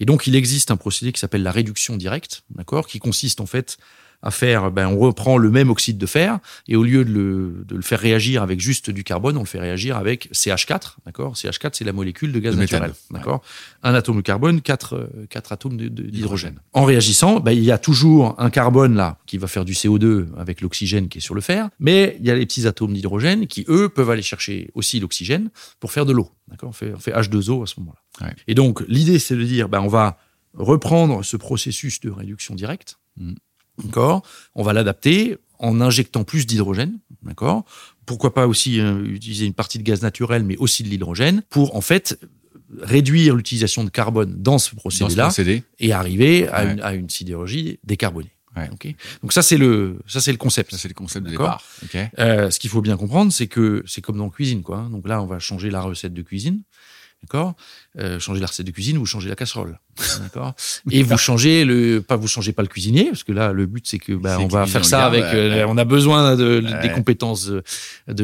[0.00, 2.86] Et donc, il existe un procédé qui s'appelle la réduction directe, d'accord?
[2.86, 3.78] Qui consiste, en fait,
[4.22, 7.64] à faire, ben, on reprend le même oxyde de fer, et au lieu de le,
[7.66, 11.34] de le faire réagir avec juste du carbone, on le fait réagir avec CH4, d'accord?
[11.34, 13.42] CH4, c'est la molécule de gaz De naturel, d'accord?
[13.82, 16.60] Un atome de carbone, quatre, euh, quatre atomes d'hydrogène.
[16.72, 20.26] En réagissant, ben, il y a toujours un carbone, là, qui va faire du CO2
[20.36, 23.46] avec l'oxygène qui est sur le fer, mais il y a les petits atomes d'hydrogène
[23.46, 26.68] qui, eux, peuvent aller chercher aussi l'oxygène pour faire de l'eau, d'accord?
[26.68, 28.26] On fait, on fait H2O à ce moment-là.
[28.26, 28.34] Ouais.
[28.48, 30.18] Et donc, l'idée, c'est de dire, ben, on va
[30.52, 33.34] reprendre ce processus de réduction directe, Mm.
[33.84, 34.22] D'accord?
[34.54, 37.64] On va l'adapter en injectant plus d'hydrogène, d'accord?
[38.06, 41.76] Pourquoi pas aussi euh, utiliser une partie de gaz naturel, mais aussi de l'hydrogène, pour
[41.76, 42.18] en fait
[42.80, 45.62] réduire l'utilisation de carbone dans ce procédé-là procédé.
[45.80, 46.72] et arriver à, Ouais.
[46.72, 48.30] une, à une sidérurgie décarbonée.
[48.56, 48.68] Ouais.
[49.22, 50.72] Donc ça c'est le ça c'est le concept.
[50.72, 51.62] Ça, c'est le concept de départ.
[51.84, 51.96] Ok.
[52.18, 54.78] Euh, ce qu'il faut bien comprendre, c'est que c'est comme dans la cuisine, quoi.
[54.78, 54.90] hein.
[54.90, 56.62] Donc là, on va changer la recette de cuisine,
[57.22, 57.54] d'accord
[57.98, 59.78] Euh, Changer la recette de cuisine, vous changez la casserole,
[60.20, 60.54] d'accord
[60.90, 63.86] Et vous changez le, pas vous changez pas le cuisinier, parce que là, le but
[63.86, 66.80] c'est que bah, on va faire ça avec, euh, on a besoin de, Ouais.
[66.82, 67.62] des compétences de,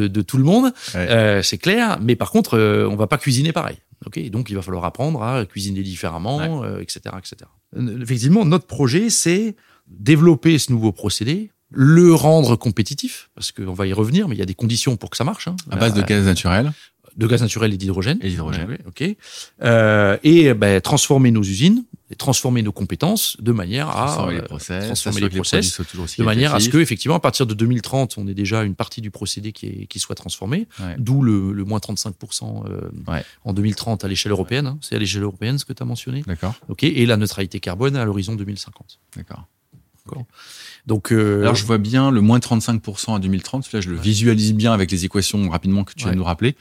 [0.08, 1.08] de, tout le monde, Ouais.
[1.10, 1.98] euh, c'est clair.
[2.00, 3.76] Mais par contre, euh, on va pas cuisiner pareil,
[4.06, 7.36] Ok, donc il va falloir apprendre à cuisiner différemment, euh, etc., etc.
[7.76, 9.56] Euh, Effectivement, notre projet, c'est
[9.88, 14.42] développer ce nouveau procédé, le rendre compétitif, parce qu'on va y revenir, mais il y
[14.42, 15.48] a des conditions pour que ça marche.
[15.48, 15.56] hein.
[15.70, 16.72] À base de Euh, gaz naturel
[17.16, 18.18] de gaz naturel et d'hydrogène.
[18.22, 18.68] et d'hydrogène.
[18.68, 19.16] Ouais, ok.
[19.62, 24.40] Euh, et ben, transformer nos usines, et transformer nos compétences de manière à Transformer les
[24.40, 25.80] euh, process, transformer les process,
[26.18, 29.00] de manière à ce que, effectivement, à partir de 2030, on ait déjà une partie
[29.00, 30.94] du procédé qui, est, qui soit transformée, Ouais.
[30.98, 33.24] d'où le, le moins 35% euh, Ouais.
[33.44, 34.66] en 2030 à l'échelle européenne.
[34.68, 34.78] hein.
[34.82, 36.22] C'est à l'échelle européenne ce que tu as mentionné.
[36.28, 36.84] D'accord, Ok.
[36.84, 39.00] Et la neutralité carbone à l'horizon 2050.
[39.16, 39.44] d'accord.
[40.86, 44.54] Donc, euh, Alors je vois bien le moins 35% à 2030, là je le visualise
[44.54, 46.54] bien avec les équations rapidement que tu viens de nous rappeler.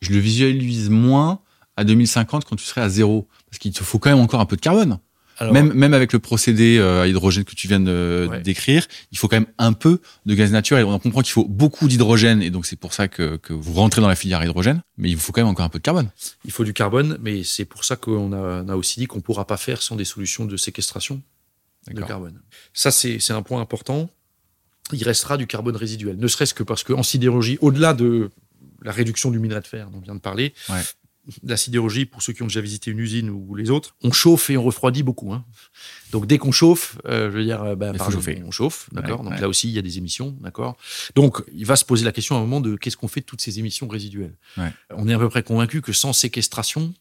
[0.00, 1.40] Je le visualise moins
[1.76, 3.28] à 2050 quand tu serais à zéro.
[3.48, 4.98] Parce qu'il te faut quand même encore un peu de carbone.
[5.38, 8.40] alors, Même, même avec le procédé euh, à hydrogène que tu viens de Ouais.
[8.42, 10.84] décrire, il faut quand même un peu de gaz naturel.
[10.84, 14.00] On comprend qu'il faut beaucoup d'hydrogène et donc c'est pour ça que, que vous rentrez
[14.00, 16.10] dans la filière hydrogène, mais il vous faut quand même encore un peu de carbone.
[16.44, 19.18] il faut du carbone, mais c'est pour ça qu'on a, on a aussi dit qu'on
[19.18, 21.22] ne pourra pas faire sans des solutions de séquestration
[21.90, 22.38] de carbone.
[22.74, 24.10] Ça, c'est c'est un point important.
[24.92, 28.30] Il restera du carbone résiduel, ne serait-ce que parce qu'en sidérurgie, au-delà de
[28.82, 30.80] la réduction du minerai de fer dont on vient de parler, Ouais.
[31.42, 34.48] la sidérurgie, pour ceux qui ont déjà visité une usine ou les autres, on chauffe
[34.50, 35.32] et on refroidit beaucoup.
[35.32, 35.44] hein.
[36.12, 39.18] Donc dès qu'on chauffe, euh, je veux dire, euh, bah, par exemple, on chauffe, d'accord.
[39.20, 39.40] Ouais, Donc ouais.
[39.40, 40.76] là aussi, il y a des émissions, d'accord.
[41.14, 43.26] Donc il va se poser la question à un moment de qu'est-ce qu'on fait de
[43.26, 44.34] toutes ces émissions résiduelles.
[44.56, 44.72] Ouais.
[44.90, 46.94] On est à peu près convaincu que sans séquestration,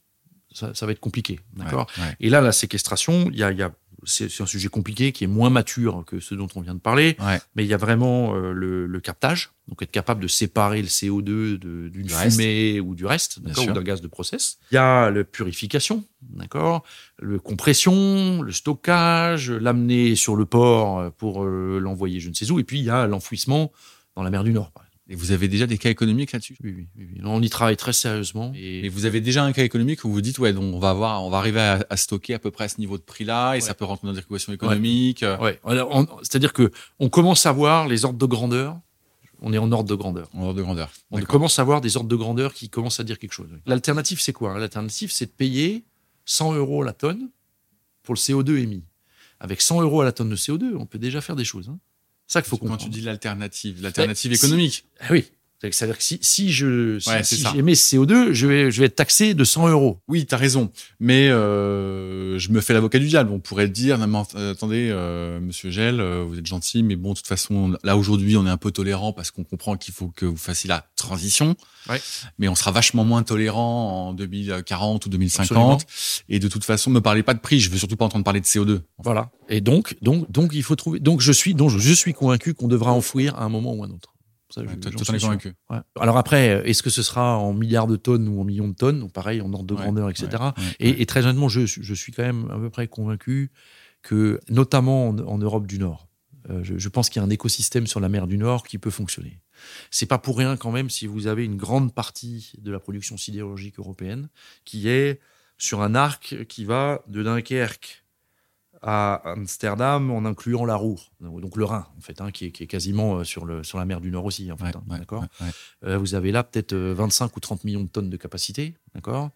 [0.52, 1.88] ça, ça va être compliqué, d'accord.
[1.98, 2.16] Ouais, ouais.
[2.20, 3.72] Et là, la séquestration, il y a, il y a-
[4.06, 7.18] c'est un sujet compliqué qui est moins mature que ce dont on vient de parler,
[7.20, 7.40] Ouais.
[7.56, 10.88] mais il y a vraiment euh, le, le captage, donc être capable de séparer le
[10.88, 12.38] CO2 de- d'une reste.
[12.40, 13.42] fumée ou du reste, ou
[13.74, 14.58] d'un gaz de process.
[14.72, 16.84] Il y a la purification, d'accord,
[17.20, 22.60] le compression, le stockage, l'amener sur le port pour euh, l'envoyer je ne sais où,
[22.60, 23.72] et puis il y a l'enfouissement
[24.16, 24.72] dans la mer du Nord.
[24.72, 24.84] par.
[25.12, 26.56] Et vous avez déjà des cas économiques là-dessus?
[26.64, 27.22] Oui, oui, oui, oui.
[27.26, 28.52] On y travaille très sérieusement.
[28.56, 30.92] Et, Et vous avez déjà un cas économique où vous dites ouais donc on va
[30.92, 33.26] avoir on va arriver à, à stocker à peu près à ce niveau de prix
[33.26, 33.62] là et Ouais.
[33.62, 35.24] ça peut rentrer dans des équations économiques.
[35.24, 35.60] euh, Ouais,
[36.22, 38.80] c'est-à-dire que on commence à voir les ordres de grandeur.
[39.42, 40.28] On est en ordre de grandeur.
[40.34, 40.92] En ordre de grandeur.
[41.12, 43.48] On commence à voir des ordres de grandeur qui commencent à dire quelque chose.
[43.66, 44.60] L'alternative, c'est quoi?
[44.60, 45.86] L'alternative, c'est de payer
[46.26, 47.30] 100 euros la tonne
[48.04, 48.84] pour le CO2 émis.
[49.40, 51.70] Avec 100 euros à la tonne de CO2, on peut déjà faire des choses.
[51.70, 51.80] hein.
[52.30, 52.84] C'est ça qu'il faut Quand comprendre.
[52.84, 54.86] tu dis l'alternative, l'alternative Ben, si- économique.
[55.00, 55.26] Ah oui.
[55.62, 57.52] C'est- C'est-à-dire que si, si je si, Ouais, si ça.
[57.54, 60.00] j'émets ce CO2, je vais, je vais être taxé de 100 euros.
[60.08, 60.72] Oui, t'as raison.
[61.02, 63.32] Mais euh, je me fais l'avocat du diable.
[63.32, 67.10] On pourrait dire, non, mais, attendez, euh, Monsieur Gel, euh, vous êtes gentil, mais bon,
[67.12, 70.08] de toute façon, là aujourd'hui, on est un peu tolérant parce qu'on comprend qu'il faut
[70.08, 71.56] que vous fassiez la transition.
[71.90, 72.02] Ouais.
[72.38, 75.86] Mais on sera vachement moins tolérant en 2040 ou 2050.
[76.30, 77.60] Et de toute façon, me parlez pas de prix.
[77.60, 78.82] Je veux surtout pas entendre parler de CO2.
[79.04, 79.30] Voilà.
[79.50, 81.00] Et donc, donc, donc, il faut trouver.
[81.00, 83.90] Donc, je suis, donc, je suis convaincu qu'on devra enfouir à un moment ou un
[83.90, 84.14] autre.
[84.50, 85.54] Ça, Ouais, es convaincu.
[85.70, 85.78] Ouais.
[86.00, 89.00] Alors après, est-ce que ce sera en milliards de tonnes ou en millions de tonnes?
[89.00, 90.30] Donc pareil, en ordre de Ouais, grandeur, etc.
[90.80, 93.52] Et, très honnêtement, je, je suis quand même à peu près convaincu
[94.02, 96.08] que, notamment en, en Europe du Nord,
[96.50, 98.78] euh, je, je pense qu'il y a un écosystème sur la mer du Nord qui
[98.78, 99.40] peut fonctionner.
[99.92, 103.18] C'est pas pour rien quand même si vous avez une grande partie de la production
[103.18, 104.30] sidérurgique européenne
[104.64, 105.20] qui est
[105.58, 108.06] sur un arc qui va de Dunkerque
[108.82, 112.64] à Amsterdam en incluant la Roure, donc le Rhin en fait, hein, qui, est, qui
[112.64, 114.52] est quasiment euh, sur, le, sur la mer du Nord aussi.
[114.52, 115.22] En fait, Ouais, hein, ouais, d'accord.
[115.24, 115.52] ouais, ouais.
[115.90, 119.30] Euh, vous avez là peut-être euh, 25 ou 30 millions de tonnes de capacité, d'accord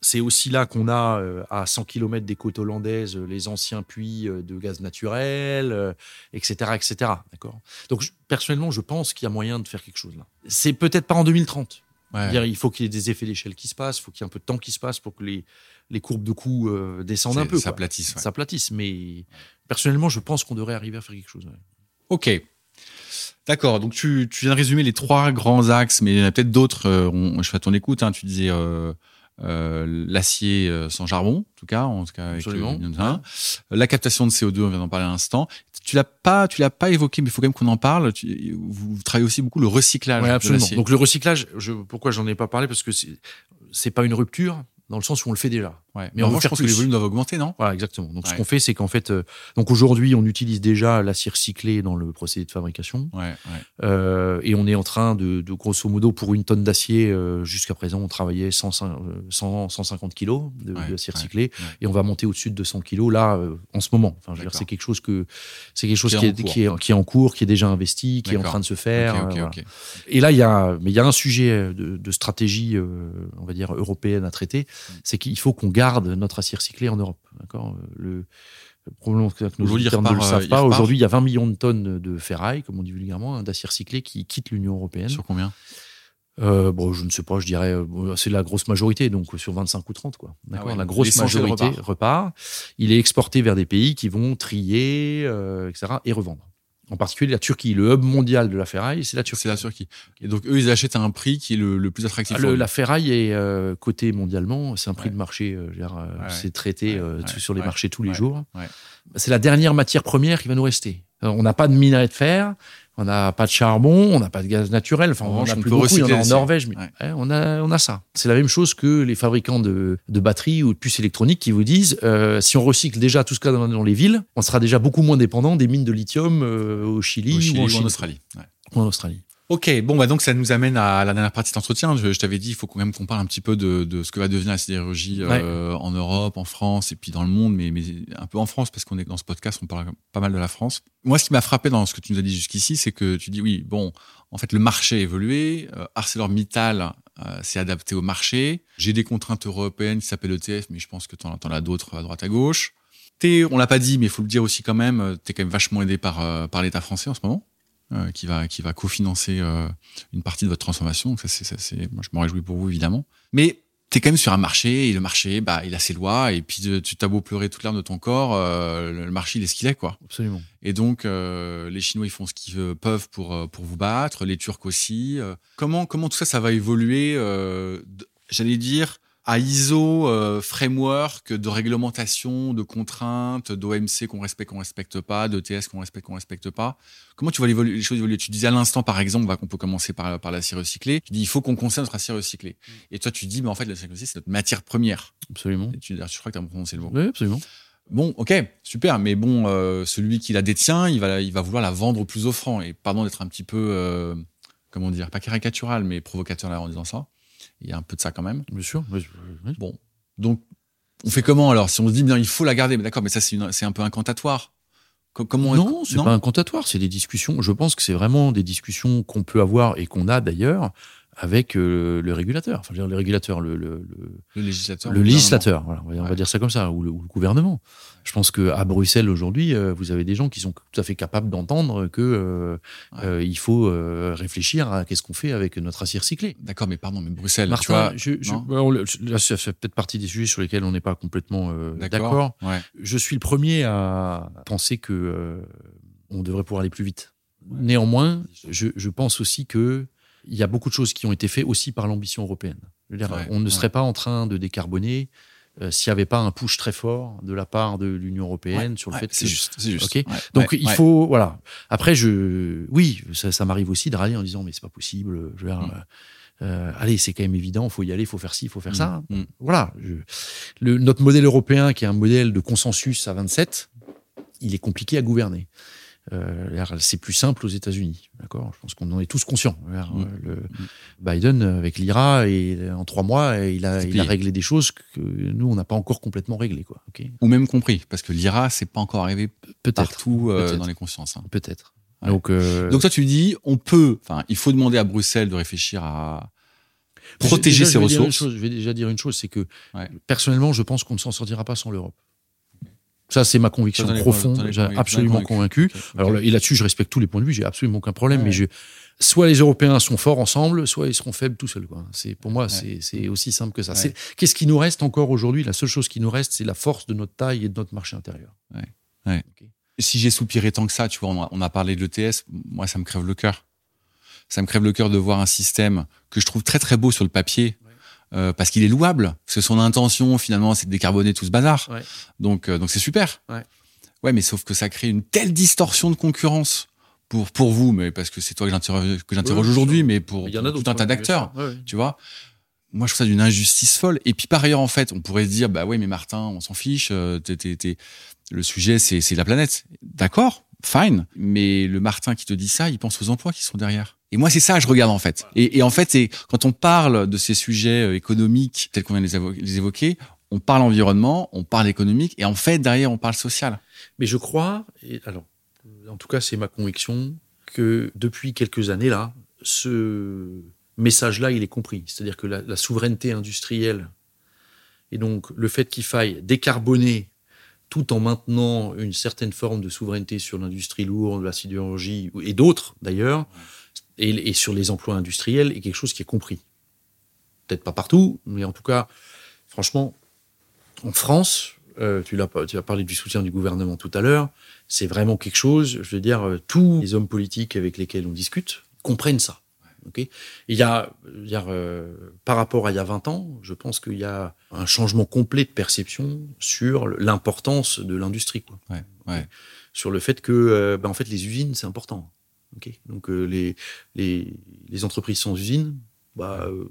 [0.00, 3.82] C'est aussi là qu'on a euh, à 100 km des côtes hollandaises euh, les anciens
[3.82, 5.92] puits euh, de gaz naturel, euh,
[6.32, 6.94] etc., etc.
[7.32, 7.60] D'accord.
[7.88, 10.26] Donc je- personnellement, je pense qu'il y a moyen de faire quelque chose là.
[10.48, 11.82] C'est peut-être pas en 2030.
[12.12, 12.20] Ouais.
[12.22, 14.22] C'est-à-dire, Il faut qu'il y ait des effets d'échelle qui se passent, il faut qu'il
[14.22, 15.44] y ait un peu de temps qui se passe pour que les,
[15.90, 17.56] les courbes de coûts euh, descendent un peu.
[17.56, 17.60] quoi.
[17.64, 18.20] s'aplatissent, ouais.
[18.22, 18.70] S'aplatissent.
[18.70, 19.24] Mais
[19.68, 21.44] personnellement, je pense qu'on devrait arriver à faire quelque chose.
[21.46, 21.52] ouais.
[22.08, 22.30] Ok.
[23.46, 23.80] D'accord.
[23.80, 26.32] Donc tu, tu viens de résumer les trois grands axes, mais il y en a
[26.32, 26.86] peut-être d'autres.
[26.88, 28.02] euh, je fais à ton écoute.
[28.02, 28.92] Hein, tu disais euh,
[29.42, 32.60] euh, l'acier euh, sans charbon, en tout cas, en tout cas avec le-
[33.70, 34.60] la captation de CO2.
[34.62, 35.48] On vient d'en parler à l'instant.
[35.82, 38.12] Tu l'as pas, tu l'as pas évoqué, mais il faut quand même qu'on en parle.
[38.12, 40.66] Tu- vous travaillez aussi beaucoup le recyclage Ouais, absolument.
[40.76, 42.68] Donc le recyclage, je, pourquoi j'en ai pas parlé?
[42.68, 42.90] Parce que
[43.72, 45.80] c'est pas une rupture dans le sens où on le fait déjà.
[45.94, 46.10] Ouais.
[46.14, 47.54] mais en revanche, je pense que les volumes doivent augmenter, non?
[47.58, 48.08] Voilà, exactement.
[48.12, 49.22] Donc ce qu'on fait, c'est qu'en fait, euh,
[49.56, 53.34] donc aujourd'hui, on utilise déjà l'acier recyclé dans le procédé de fabrication, Ouais.
[53.82, 57.44] Euh, et on est en train de, de grosso modo, pour une tonne d'acier, euh,
[57.44, 58.86] jusqu'à présent, on travaillait 100, euh,
[59.30, 61.50] 100, 150 kilos de- ouais, recyclé, ouais.
[61.80, 63.38] et on va monter au-dessus de 200 kilos là,
[63.74, 64.16] en ce moment.
[64.18, 64.58] Enfin, je veux dire, D'accord.
[64.58, 65.26] c'est quelque chose que
[65.74, 66.52] c'est quelque chose Qui est qui en est, cours.
[66.52, 68.64] qui est, qui est en cours, qui est déjà investi, qui est en train de
[68.64, 69.28] se faire.
[69.28, 69.50] Voilà.
[70.06, 72.76] Et là, il y a, mais il y a un sujet de, de stratégie,
[73.38, 74.92] on va dire européenne à traiter, Mm.
[75.04, 77.18] c'est qu'il faut qu'on garde notre acier recyclé en Europe.
[77.38, 77.76] D'accord?
[77.96, 78.26] Le,
[78.86, 80.62] le problème que nos auditeurs ne le euh, savent il pas.
[80.62, 83.42] Aujourd'hui, il y a 20 millions de tonnes de ferraille, comme on dit vulgairement, hein,
[83.42, 85.08] d'acier recyclé qui quittent l'Union européenne.
[85.08, 85.52] Sur combien?
[86.40, 89.52] Euh, bon, je ne sais pas, je dirais, euh, c'est la grosse majorité, donc sur
[89.52, 90.36] 25 ou 30, quoi.
[90.46, 91.86] D'accord, Ah ouais, la grosse majorité repart.
[91.86, 92.36] repart.
[92.78, 96.49] Il est exporté vers des pays qui vont trier, euh, etc., et revendre.
[96.90, 99.42] En particulier la Turquie, le hub mondial de la ferraille, c'est la Turquie.
[99.42, 99.88] C'est la Turquie.
[100.20, 102.36] Et donc, eux, ils achètent à un prix qui est le, le plus attractif.
[102.38, 105.12] Ah, le- la ferraille est euh, cotée mondialement, c'est un prix Ouais.
[105.12, 108.44] de marché, euh, euh, Ouais, c'est traité ouais, euh, sur les marchés tous les jours.
[108.54, 108.66] ouais.
[109.16, 111.02] C'est la dernière matière première qui va nous rester.
[111.22, 112.54] Alors, on n'a pas de minerai de fer,
[112.96, 115.10] on n'a pas de charbon, on n'a pas de gaz naturel.
[115.12, 115.86] Enfin, En on revanche, a on plus beaucoup.
[115.90, 116.26] Il y en a en.
[116.26, 116.90] Norvège, mais Ouais.
[117.00, 118.02] ouais, on a on a ça.
[118.14, 121.50] C'est la même chose que les fabricants de, de batteries ou de puces électroniques qui
[121.52, 123.94] vous disent euh, si on recycle déjà tout ce qu'il y a dans, dans les
[123.94, 127.40] villes, on sera déjà beaucoup moins dépendant des mines de lithium euh, au Chili, Au
[127.40, 128.20] Chili ou en, ou en Chine, Australie.
[128.36, 128.42] Ouais.
[128.74, 129.22] ou en Australie.
[129.50, 131.96] Ok, bon, bah donc ça nous amène à la dernière partie de l'entretien.
[131.96, 134.04] Je, je t'avais dit, il faut quand même qu'on parle un petit peu de, de
[134.04, 137.28] ce que va devenir la sidérurgie euh, en Europe, en France et puis dans le
[137.28, 137.82] monde, mais, mais
[138.14, 140.38] un peu en France parce qu'on est dans ce podcast, on parle pas mal de
[140.38, 140.82] la France.
[141.02, 143.16] Moi, ce qui m'a frappé dans ce que tu nous as dit jusqu'ici, c'est que
[143.16, 143.92] tu dis oui, bon,
[144.30, 148.62] en fait, le marché a évolué, euh, ArcelorMittal euh, s'est adapté au marché.
[148.78, 151.96] J'ai des contraintes européennes qui s'appellent ETF, mais je pense que tu en, as d'autres
[151.96, 152.72] à droite à gauche.
[153.18, 155.34] T'es, on l'a pas dit, mais il faut le dire aussi quand même, tu es
[155.34, 157.44] quand même vachement aidé par, euh, par l'État français en ce moment
[157.92, 159.68] euh, qui va qui va cofinancer euh,
[160.12, 161.10] une partie de votre transformation.
[161.10, 163.04] Donc ça c'est moi je m'en réjouis pour vous évidemment.
[163.32, 163.60] Mais
[163.90, 166.30] tu es quand même sur un marché et le marché bah il a ses lois
[166.32, 169.42] et puis tu t'as beau pleurer toute l'heure de ton corps, euh, le marché il
[169.42, 169.98] est ce qu'il est quoi.
[170.04, 170.40] Absolument.
[170.62, 173.76] Et donc euh, les Chinois ils font ce qu'ils euh, peuvent pour euh, pour vous
[173.76, 175.18] battre, les Turcs aussi.
[175.56, 177.82] Comment comment tout ça ça va évoluer euh,
[178.30, 185.00] J'allais dire à ISO euh, framework de réglementation, de contraintes, d'OMC qu'on respecte, qu'on respecte
[185.00, 186.78] pas, d'ETS qu'on respecte, qu'on respecte pas.
[187.16, 189.58] Comment tu vois les choses évoluer Tu disais à l'instant, par exemple, va- qu'on peut
[189.58, 191.00] commencer par, par l'acier recyclé.
[191.02, 192.56] Tu dis, il faut qu'on conserve notre acier recyclé.
[192.90, 195.14] Et toi, tu dis, mais en fait, l'acier recyclé, c'est notre matière première.
[195.30, 195.70] Absolument.
[195.74, 196.90] Et tu, je crois que tu as prononcé le mot.
[196.94, 197.40] Oui, absolument.
[197.90, 201.62] Bon, ok, super, mais bon, euh, celui qui la détient, il va, il va vouloir
[201.62, 202.60] la vendre au plus offrant.
[202.62, 204.14] Et pardon d'être un petit peu, euh,
[204.70, 207.06] comment dire, pas caricatural, mais provocateur là en disant ça.
[207.60, 208.42] Il y a un peu de ça quand même.
[208.50, 208.84] Bien sûr.
[208.90, 209.06] Oui,
[209.44, 209.54] oui.
[209.58, 209.74] Bon,
[210.18, 210.42] donc
[211.04, 211.70] on fait comment alors?
[211.70, 213.72] Si on se dit bien, il faut la garder, mais d'accord, mais ça c'est un
[213.72, 214.52] peu incantatoire.
[215.12, 217.42] Co- Comment Non, c'est pas incantatoire, c'est des discussions.
[217.42, 220.70] Je pense que c'est vraiment des discussions qu'on peut avoir et qu'on a d'ailleurs
[221.22, 222.60] avec euh, le régulateur.
[222.60, 224.90] Enfin, je veux dire, le régulateur, le, le, le- le législateur.
[224.90, 225.62] le législateur.
[225.64, 226.16] Voilà, on va, on va Ouais.
[226.16, 227.60] dire ça comme ça, ou le, ou le gouvernement.
[228.04, 230.82] Je pense que à Bruxelles aujourd'hui, euh, vous avez des gens qui sont tout à
[230.82, 232.56] fait capables d'entendre que euh,
[232.92, 233.04] Ouais.
[233.04, 233.70] euh, il faut
[234.14, 236.36] réfléchir à qu'est-ce qu'on fait avec notre acier recyclé.
[236.40, 237.92] D'accord, mais pardon, mais Bruxelles, tu vois.
[237.92, 242.34] le- là, ça fait peut-être partie des sujets sur lesquels on n'est pas complètement d'accord.
[242.42, 242.60] Ouais.
[242.80, 245.42] Je suis le premier à penser que
[246.08, 247.12] on devrait pouvoir aller plus vite.
[247.50, 249.86] Néanmoins, je, je pense aussi que
[250.24, 252.58] il y a beaucoup de choses qui ont été faites aussi par l'ambition européenne.
[252.88, 253.50] Je veux dire, Ouais, on ne ouais.
[253.50, 255.08] serait pas en train de décarboner
[255.60, 258.72] euh, s'il n'y avait pas un push très fort de la part de l'Union européenne
[258.72, 259.84] Ouais, sur le fait c'est que juste, c'est juste.
[259.96, 260.04] Ok.
[260.06, 261.40] Ouais, donc il faut voilà.
[261.70, 265.32] Après je oui ça, ça m'arrive aussi de râler en disant mais c'est pas possible.
[265.36, 265.70] Je veux dire, Mm.
[265.74, 265.80] euh,
[266.42, 267.64] euh, allez c'est quand même évident.
[267.64, 268.04] Il faut y aller.
[268.04, 268.46] Il faut faire ci.
[268.46, 269.02] Il faut faire ça.
[269.10, 269.26] Mm, mm.
[269.40, 269.74] Voilà.
[269.78, 269.94] je-
[270.60, 273.70] le, notre modèle européen qui est un modèle de consensus à 27,
[274.40, 275.48] il est compliqué à gouverner.
[276.12, 278.50] Euh, c'est plus simple aux États-Unis, d'accord?
[278.54, 279.56] Je pense qu'on en est tous conscients.
[279.70, 280.06] Euh, Mm.
[280.22, 280.42] Le
[281.00, 285.48] Biden avec l'IRA et en trois mois, il a, il réglé des choses que nous
[285.48, 286.82] on n'a pas encore complètement réglées, quoi.
[287.20, 289.28] Ou même compris, parce que l'IRA, c'est pas encore arrivé
[289.74, 291.16] partout euh, dans les consciences.
[291.16, 291.24] hein.
[291.30, 291.74] peut-être.
[292.02, 292.08] Ouais.
[292.08, 295.34] Donc, euh, Donc toi, tu dis, on peut, enfin, il faut demander à Bruxelles de
[295.34, 296.30] réfléchir à
[297.18, 298.16] protéger Déjà, ses ressources.
[298.16, 299.88] chose, je vais déjà dire une chose, c'est que Ouais.
[300.06, 301.94] personnellement, je pense qu'on ne s'en sortira pas sans l'Europe.
[303.10, 304.48] Ça, c'est ma conviction profonde.
[304.50, 305.70] J'ai absolument convaincu.
[305.98, 307.32] Alors et là-dessus, je respecte tous les points de vue.
[307.32, 308.20] J'ai absolument aucun problème.
[308.20, 308.26] Ouais.
[308.26, 308.44] Mais je,
[309.00, 311.66] soit les Européens sont forts ensemble, soit ils seront faibles tout seuls.
[311.92, 312.78] C'est pour moi, Ouais.
[312.80, 313.72] c'est aussi simple que ça.
[313.72, 313.94] Ouais.
[314.16, 315.42] Qu'est-ce qui nous reste encore aujourd'hui?
[315.44, 317.74] La seule chose qui nous reste, c'est la force de notre taille et de notre
[317.74, 318.34] marché intérieur.
[319.78, 322.24] si j'ai soupiré tant que ça, tu vois, on a, on a parlé de l'ETS,
[322.50, 323.46] moi, ça me crève le cœur.
[324.28, 326.90] Ça me crève le cœur de voir un système que je trouve très très beau
[326.90, 327.56] sur le papier,
[328.14, 331.30] euh, parce qu'il est louable, parce que son intention, finalement, c'est de décarboner tout ce
[331.30, 331.68] bazar.
[331.70, 331.82] Ouais.
[332.18, 333.22] Donc, euh, donc c'est super.
[333.28, 333.44] Ouais.
[334.02, 336.68] ouais, mais sauf que ça crée une telle distorsion de concurrence
[337.08, 340.32] pour pour vous, mais parce que c'est toi que j'interroge Ouais, aujourd'hui, mais pour, y
[340.32, 341.32] tout un tas d'acteurs
[341.66, 341.96] tu vois.
[342.72, 343.98] Moi, je trouve ça d'une injustice folle.
[344.04, 346.40] Et puis, par ailleurs, en fait, on pourrait se dire, bah oui, mais Martin, on
[346.40, 346.90] s'en fiche.
[346.92, 347.76] euh, t'es- t'es- t'es-
[348.30, 349.64] Le sujet, c'est c'est la planète.
[349.82, 351.04] D'accord, fine.
[351.16, 353.98] Mais le Martin qui te dit ça, il pense aux emplois qui sont derrière.
[354.12, 355.26] Et moi, c'est ça que je regarde, en fait.
[355.36, 358.94] Et, et en fait, c'est quand on parle de ces sujets euh, économiques, tels qu'on
[358.94, 359.98] vient de les évoquer,
[360.30, 363.60] on parle environnement, on parle économique, et en fait, derrière, on parle social.
[363.98, 365.24] Mais je crois, et alors,
[365.88, 367.14] en tout cas, c'est ma conviction,
[367.46, 370.40] que depuis quelques années là, ce
[370.76, 371.82] message-là, il est compris.
[371.86, 373.88] C'est-à-dire que la, la souveraineté industrielle
[374.92, 377.10] et donc le fait qu'il faille décarboner
[377.68, 382.74] tout en maintenant une certaine forme de souveraineté sur l'industrie lourde, la sidérurgie et d'autres
[382.82, 383.26] d'ailleurs,
[384.00, 386.40] et, sur les emplois industriels est quelque chose qui est compris.
[387.46, 388.88] Peut-être pas partout, mais en tout cas,
[389.46, 389.94] franchement,
[390.84, 394.30] en France, euh, tu, as, tu as parlé du soutien du gouvernement tout à l'heure,
[394.68, 398.12] c'est vraiment quelque chose, je veux dire, euh, tous les hommes politiques avec lesquels on
[398.12, 399.40] discute comprennent ça.
[399.96, 400.08] il
[400.48, 400.90] y a,
[401.34, 401.94] euh,
[402.24, 405.04] par rapport à il y a 20 ans, je pense qu'il y a un changement
[405.04, 408.44] complet de perception sur l'importance de l'industrie.
[409.72, 412.10] Sur le fait que ben, en fait, les usines, c'est important.
[412.86, 413.56] Donc les,
[413.94, 414.34] les,
[414.68, 415.76] les entreprises sans usines,
[416.16, 416.68] bah, euh,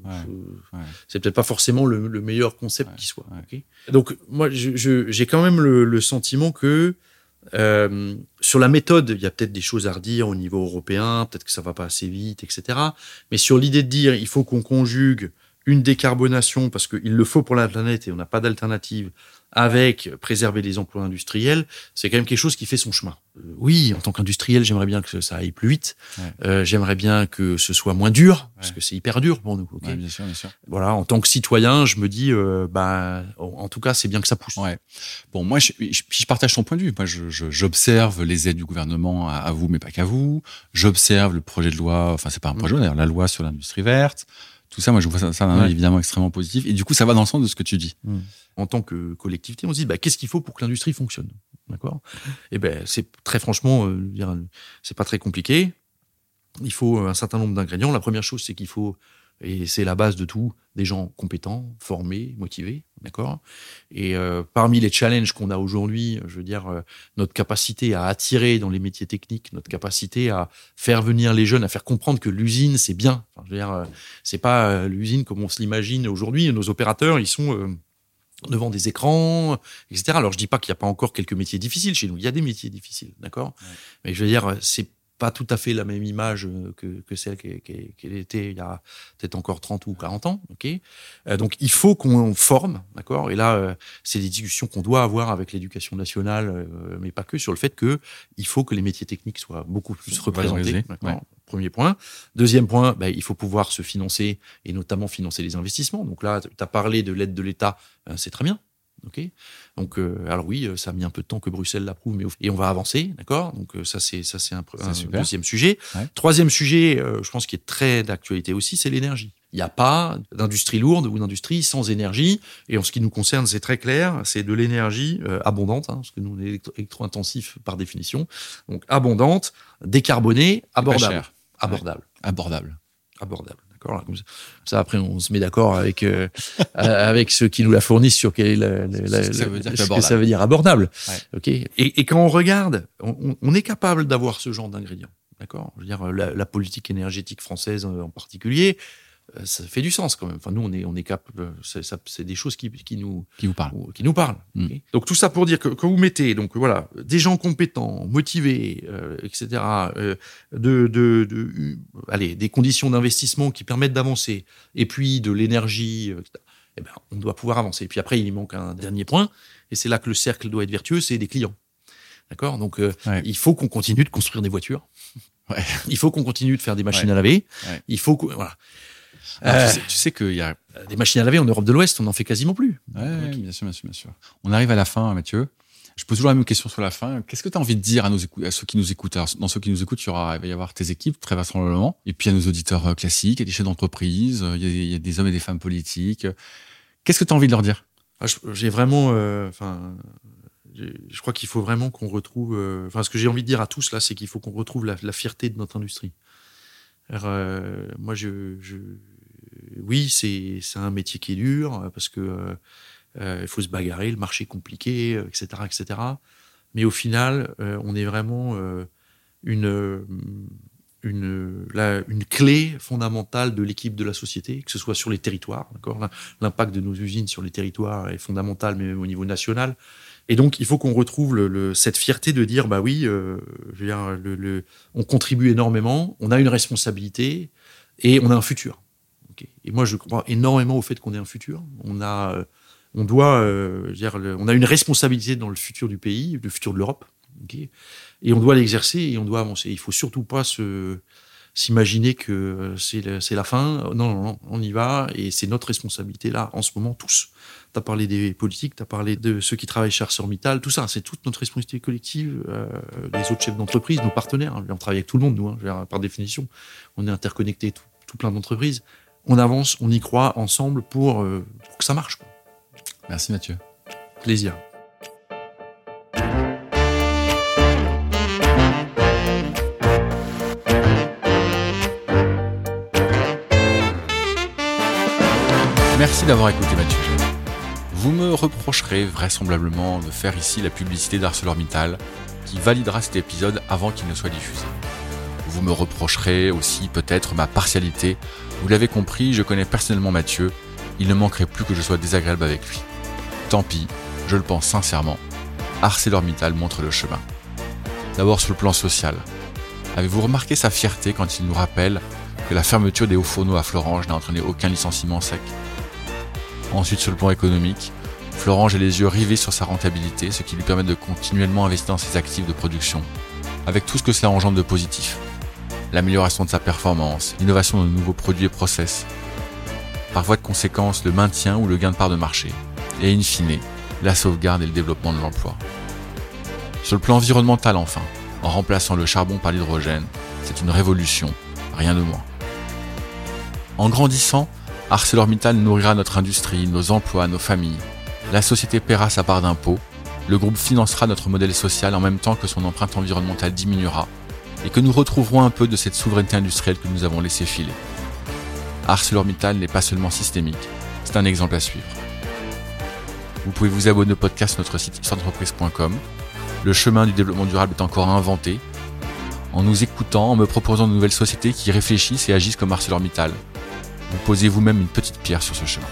[1.07, 3.25] c'est peut-être pas forcément le, meilleur concept qui soit.
[3.91, 6.95] Donc moi, j'ai quand même le, sentiment que
[7.53, 11.27] euh, sur la méthode, il y a peut-être des choses à redire au niveau européen,
[11.29, 12.77] peut-être que ça va pas assez vite, etc.
[13.31, 15.31] Mais sur l'idée de dire, il faut qu'on conjugue
[15.65, 19.11] une décarbonation parce qu'il le faut pour la planète et on n'a pas d'alternative
[19.51, 23.15] avec préserver les emplois industriels, c'est quand même quelque chose qui fait son chemin.
[23.37, 25.95] Euh, oui, en tant qu'industriel, j'aimerais bien que ça aille plus vite.
[26.43, 29.67] Euh, j'aimerais bien que ce soit moins dur, parce que c'est hyper dur pour nous.
[29.81, 30.49] bien sûr, bien sûr.
[30.67, 34.21] Voilà, en tant que citoyen, je me dis, euh, bah, en tout cas, c'est bien
[34.21, 34.57] que ça pousse.
[34.57, 34.77] Ouais.
[35.33, 36.93] Bon, moi, je, je, partage ton point de vue.
[36.95, 40.43] Moi, j'observe les aides du gouvernement à, vous, mais pas qu'à vous.
[40.73, 42.13] J'observe le projet de loi.
[42.13, 44.25] Enfin, c'est pas un projet, d'ailleurs, la loi sur l'industrie verte.
[44.69, 46.65] Tout ça, moi, je vois ça, ça évidemment extrêmement positif.
[46.67, 47.95] Et du coup, ça va dans le sens de ce que tu dis.
[48.03, 48.19] Hmm
[48.59, 51.29] en tant que collectivité, on se dit bah, qu'est-ce qu'il faut pour que l'industrie fonctionne?
[51.69, 52.01] D'accord?
[52.51, 54.47] Et eh ben c'est très franchement, euh,
[54.81, 55.73] c'est pas très compliqué.
[56.61, 57.91] Il faut un certain nombre d'ingrédients.
[57.91, 58.97] La première chose, c'est qu'il faut
[59.41, 63.39] et c'est la base de tout, des gens compétents, formés, motivés, d'accord?
[63.91, 66.81] Et euh, parmi les challenges qu'on a aujourd'hui, je veux dire, euh,
[67.17, 71.63] notre capacité à attirer dans les métiers techniques, notre capacité à faire venir les jeunes,
[71.63, 73.25] à faire comprendre que l'usine, c'est bien.
[73.35, 73.87] Enfin, je veux dire,
[74.23, 76.51] c'est pas l'usine comme on se l'imagine aujourd'hui.
[76.51, 77.77] Nos opérateurs, ils sont
[78.47, 79.57] devant des écrans,
[79.91, 80.17] etc.
[80.17, 82.17] Alors je dis pas qu'il n'y a pas encore quelques métiers difficiles chez nous.
[82.17, 83.53] Il y a des métiers difficiles, d'accord?
[84.05, 84.87] Mais je veux dire, c'est
[85.19, 88.61] pas tout à fait la même image euh, que, que celle qu'elle était il y
[88.61, 88.81] a
[89.17, 90.41] peut-être encore 30 ou 40 ans.
[90.49, 90.67] ok?
[91.27, 93.29] Euh, donc il faut qu'on forme, d'accord?
[93.29, 96.67] Et là, euh, c'est des discussions qu'on doit avoir avec l'éducation nationale,
[97.01, 97.99] mais pas que, sur le fait que
[98.37, 100.83] il faut que les métiers techniques soient beaucoup plus représentés.
[101.45, 101.97] Premier point.
[102.35, 106.05] Deuxième point, ben, il faut pouvoir se financer et notamment financer les investissements.
[106.05, 108.59] Donc là, tu as parlé de l'aide de l'État, ben, c'est très bien.
[109.05, 109.21] Ok.
[109.77, 112.15] Donc, euh, alors oui, euh, ça a mis un peu de temps que Bruxelles l'approuve,
[112.15, 113.53] mais et on va avancer, d'accord?
[113.53, 114.63] Donc euh, ça c'est ça c'est un,
[115.11, 115.79] deuxième sujet.
[116.15, 119.33] Troisième sujet, je pense qui est très d'actualité aussi, c'est l'énergie.
[119.51, 122.39] Il n'y a pas d'industrie lourde ou d'industrie sans énergie.
[122.67, 126.11] Et en ce qui nous concerne, c'est très clair, c'est de l'énergie abondante, hein, parce
[126.11, 128.27] que nous on est électro-intensif par définition,
[128.67, 131.23] donc abondante, décarbonée, abordable,
[131.59, 132.79] abordable, abordable,
[133.19, 133.68] abordable.
[133.81, 134.15] D'accord Comme
[134.65, 136.27] ça, après, on se met d'accord avec, euh,
[136.73, 138.87] avec ceux qui nous la fournissent sur quel est la,
[139.23, 139.43] ce,
[139.87, 140.89] que, ça veut dire, abordable.
[141.35, 145.09] ok et, et, quand on regarde, on, on est capable d'avoir ce genre d'ingrédients.
[145.39, 145.71] D'accord?
[145.77, 148.83] Je veux dire, la, la, politique énergétique française en particulier, euh,
[149.43, 150.37] ça fait du sens quand même.
[150.37, 151.53] Enfin, nous, on est, on est capable.
[151.75, 154.37] Euh, c'est des choses qui, qui nous, qui vous parlent, qui nous parlent.
[154.55, 154.67] Mm.
[154.93, 158.83] Donc tout ça pour dire que quand vous mettez, donc voilà, des gens compétents, motivés,
[158.87, 159.61] euh, etc.,
[159.95, 160.15] euh,
[160.51, 161.77] de, de, de,
[162.07, 166.13] allez, des conditions d'investissement qui permettent d'avancer, et puis de l'énergie,
[166.77, 167.85] eh ben, on doit pouvoir avancer.
[167.85, 169.29] Et puis après, il manque un dernier point,
[169.71, 171.55] et c'est là que le cercle doit être vertueux, c'est des clients.
[172.29, 172.59] D'accord?
[172.59, 172.79] Donc
[173.23, 174.87] il faut qu'on continue de construire des voitures.
[175.49, 175.63] Ouais.
[175.87, 177.43] Il faut qu'on continue de faire des machines à laver.
[177.87, 178.55] Il faut que voilà.
[179.45, 180.55] Euh, tu sais, qu'il y a
[180.87, 182.79] des machines à laver en Europe de l'Ouest, on n'en fait quasiment plus.
[182.95, 184.11] Ouais, bien sûr, bien sûr, bien sûr.
[184.43, 185.47] On arrive à la fin, Mathieu.
[185.99, 187.21] Je pose toujours la même question sur la fin.
[187.23, 189.17] Qu'est-ce que tu as envie de dire à, nos à ceux qui nous écoutent?
[189.37, 191.35] Dans ceux qui nous écoutent, il, y aura, il va y avoir tes équipes, très
[191.35, 191.99] vraisemblablement.
[192.05, 194.95] Et puis, a nos auditeurs euh, classiques, il y a des chefs d'entreprise, il, y
[194.95, 196.25] a des hommes et des femmes politiques.
[197.03, 197.83] Qu'est-ce que tu as envie de leur dire?
[198.21, 199.09] Ah, J'ai vraiment...
[199.11, 199.97] Euh, enfin,
[200.73, 202.57] je crois qu'il faut vraiment qu'on retrouve...
[202.87, 204.85] Enfin, ce que j'ai envie de dire à tous, là, c'est qu'il faut qu'on retrouve
[204.85, 206.13] la, fierté de notre industrie.
[207.09, 208.77] moi, je, je
[209.77, 212.55] oui, c'est un métier qui est dur euh, parce que euh,
[213.19, 215.99] euh, faut se bagarrer, le marché est compliqué, etc., etc.
[216.75, 218.55] Mais au final, on est vraiment
[219.43, 220.05] une
[221.01, 225.71] une, clé fondamentale de l'équipe de la société, que ce soit sur les territoires.
[226.41, 229.75] L'impact de nos usines sur les territoires est fondamental, mais même au niveau national.
[230.27, 233.07] Et donc, il faut qu'on retrouve cette fierté de dire, bah oui,
[234.93, 237.49] on contribue énormément, on a une responsabilité
[237.97, 238.79] et on a un futur.
[239.69, 241.63] Et moi, je crois énormément au fait qu'on ait un futur.
[241.83, 242.43] On a, euh,
[242.95, 246.73] on doit, euh, dire, on a une responsabilité dans le futur du pays, le futur
[246.73, 247.05] de l'Europe.
[248.21, 249.69] et on doit l'exercer et on doit avancer.
[249.69, 250.43] Il faut surtout pas
[251.53, 253.93] s'imaginer que c'est la fin.
[253.93, 257.29] Non, non, non, on y va et c'est notre responsabilité là, en ce moment, tous.
[257.71, 260.71] Tu as parlé des politiques, tu as parlé de ceux qui travaillent chez ArcelorMittal, tout
[260.71, 262.43] ça, c'est toute notre responsabilité collective.
[262.49, 262.67] Euh,
[263.13, 265.99] les autres chefs d'entreprise, nos partenaires, on travaille avec tout le monde, nous, hein, par
[265.99, 266.47] définition.
[266.97, 267.71] On est interconnectés,
[268.07, 268.81] tout plein d'entreprises.
[269.31, 272.15] On avance, on y croit ensemble pour, euh, pour que ça marche.
[272.15, 272.27] Quoi.
[273.09, 273.57] Merci Mathieu.
[274.23, 274.55] Plaisir.
[285.99, 286.97] Merci d'avoir écouté Mathieu
[287.93, 291.99] Vous me reprocherez vraisemblablement de faire ici la publicité d'ArcelorMittal
[292.45, 294.65] qui validera cet épisode avant qu'il ne soit diffusé.
[295.49, 298.17] Vous me reprocherez aussi peut-être ma partialité.
[298.61, 300.51] Vous l'avez compris, je connais personnellement Mathieu.
[300.99, 302.79] Il ne manquerait plus que je sois désagréable avec lui.
[303.49, 303.87] Tant pis,
[304.27, 305.17] je le pense sincèrement.
[305.81, 307.19] ArcelorMittal montre le chemin.
[308.17, 309.15] D'abord sur le plan social.
[309.95, 312.01] Avez-vous remarqué sa fierté quand il nous rappelle
[312.49, 315.39] que la fermeture des hauts fourneaux à Florange n'a entraîné aucun licenciement sec?
[316.73, 317.91] Ensuite, sur le plan économique,
[318.31, 321.93] Florange a les yeux rivés sur sa rentabilité, ce qui lui permet de continuellement investir
[321.93, 323.01] dans ses actifs de production,
[323.67, 325.17] avec tout ce que cela engendre de positif.
[325.91, 329.07] L'amélioration de sa performance, l'innovation de nouveaux produits et process,
[330.13, 332.53] par voie de conséquence le maintien ou le gain de part de marché,
[333.01, 333.59] et in fine,
[334.03, 335.55] la sauvegarde et le développement de l'emploi.
[336.83, 338.01] Sur le plan environnemental enfin,
[338.43, 340.05] en remplaçant le charbon par l'hydrogène,
[340.43, 341.33] c'est une révolution,
[341.75, 342.23] rien de moins.
[343.79, 344.47] En grandissant,
[344.91, 347.77] ArcelorMittal nourrira notre industrie, nos emplois, nos familles.
[348.31, 349.79] La société paiera sa part d'impôts.
[350.27, 354.07] Le groupe financera notre modèle social en même temps que son empreinte environnementale diminuera
[354.65, 357.73] et que nous retrouverons un peu de cette souveraineté industrielle que nous avons laissé filer.
[358.87, 360.57] ArcelorMittal n'est pas seulement systémique,
[361.03, 361.85] c'est un exemple à suivre.
[363.45, 365.93] Vous pouvez vous abonner au podcast notre site entreprise.com.
[366.63, 368.59] Le chemin du développement durable est encore à inventer.
[369.53, 373.31] En nous écoutant, en me proposant de nouvelles sociétés qui réfléchissent et agissent comme ArcelorMittal,
[374.11, 375.87] vous posez vous-même une petite pierre sur ce chemin.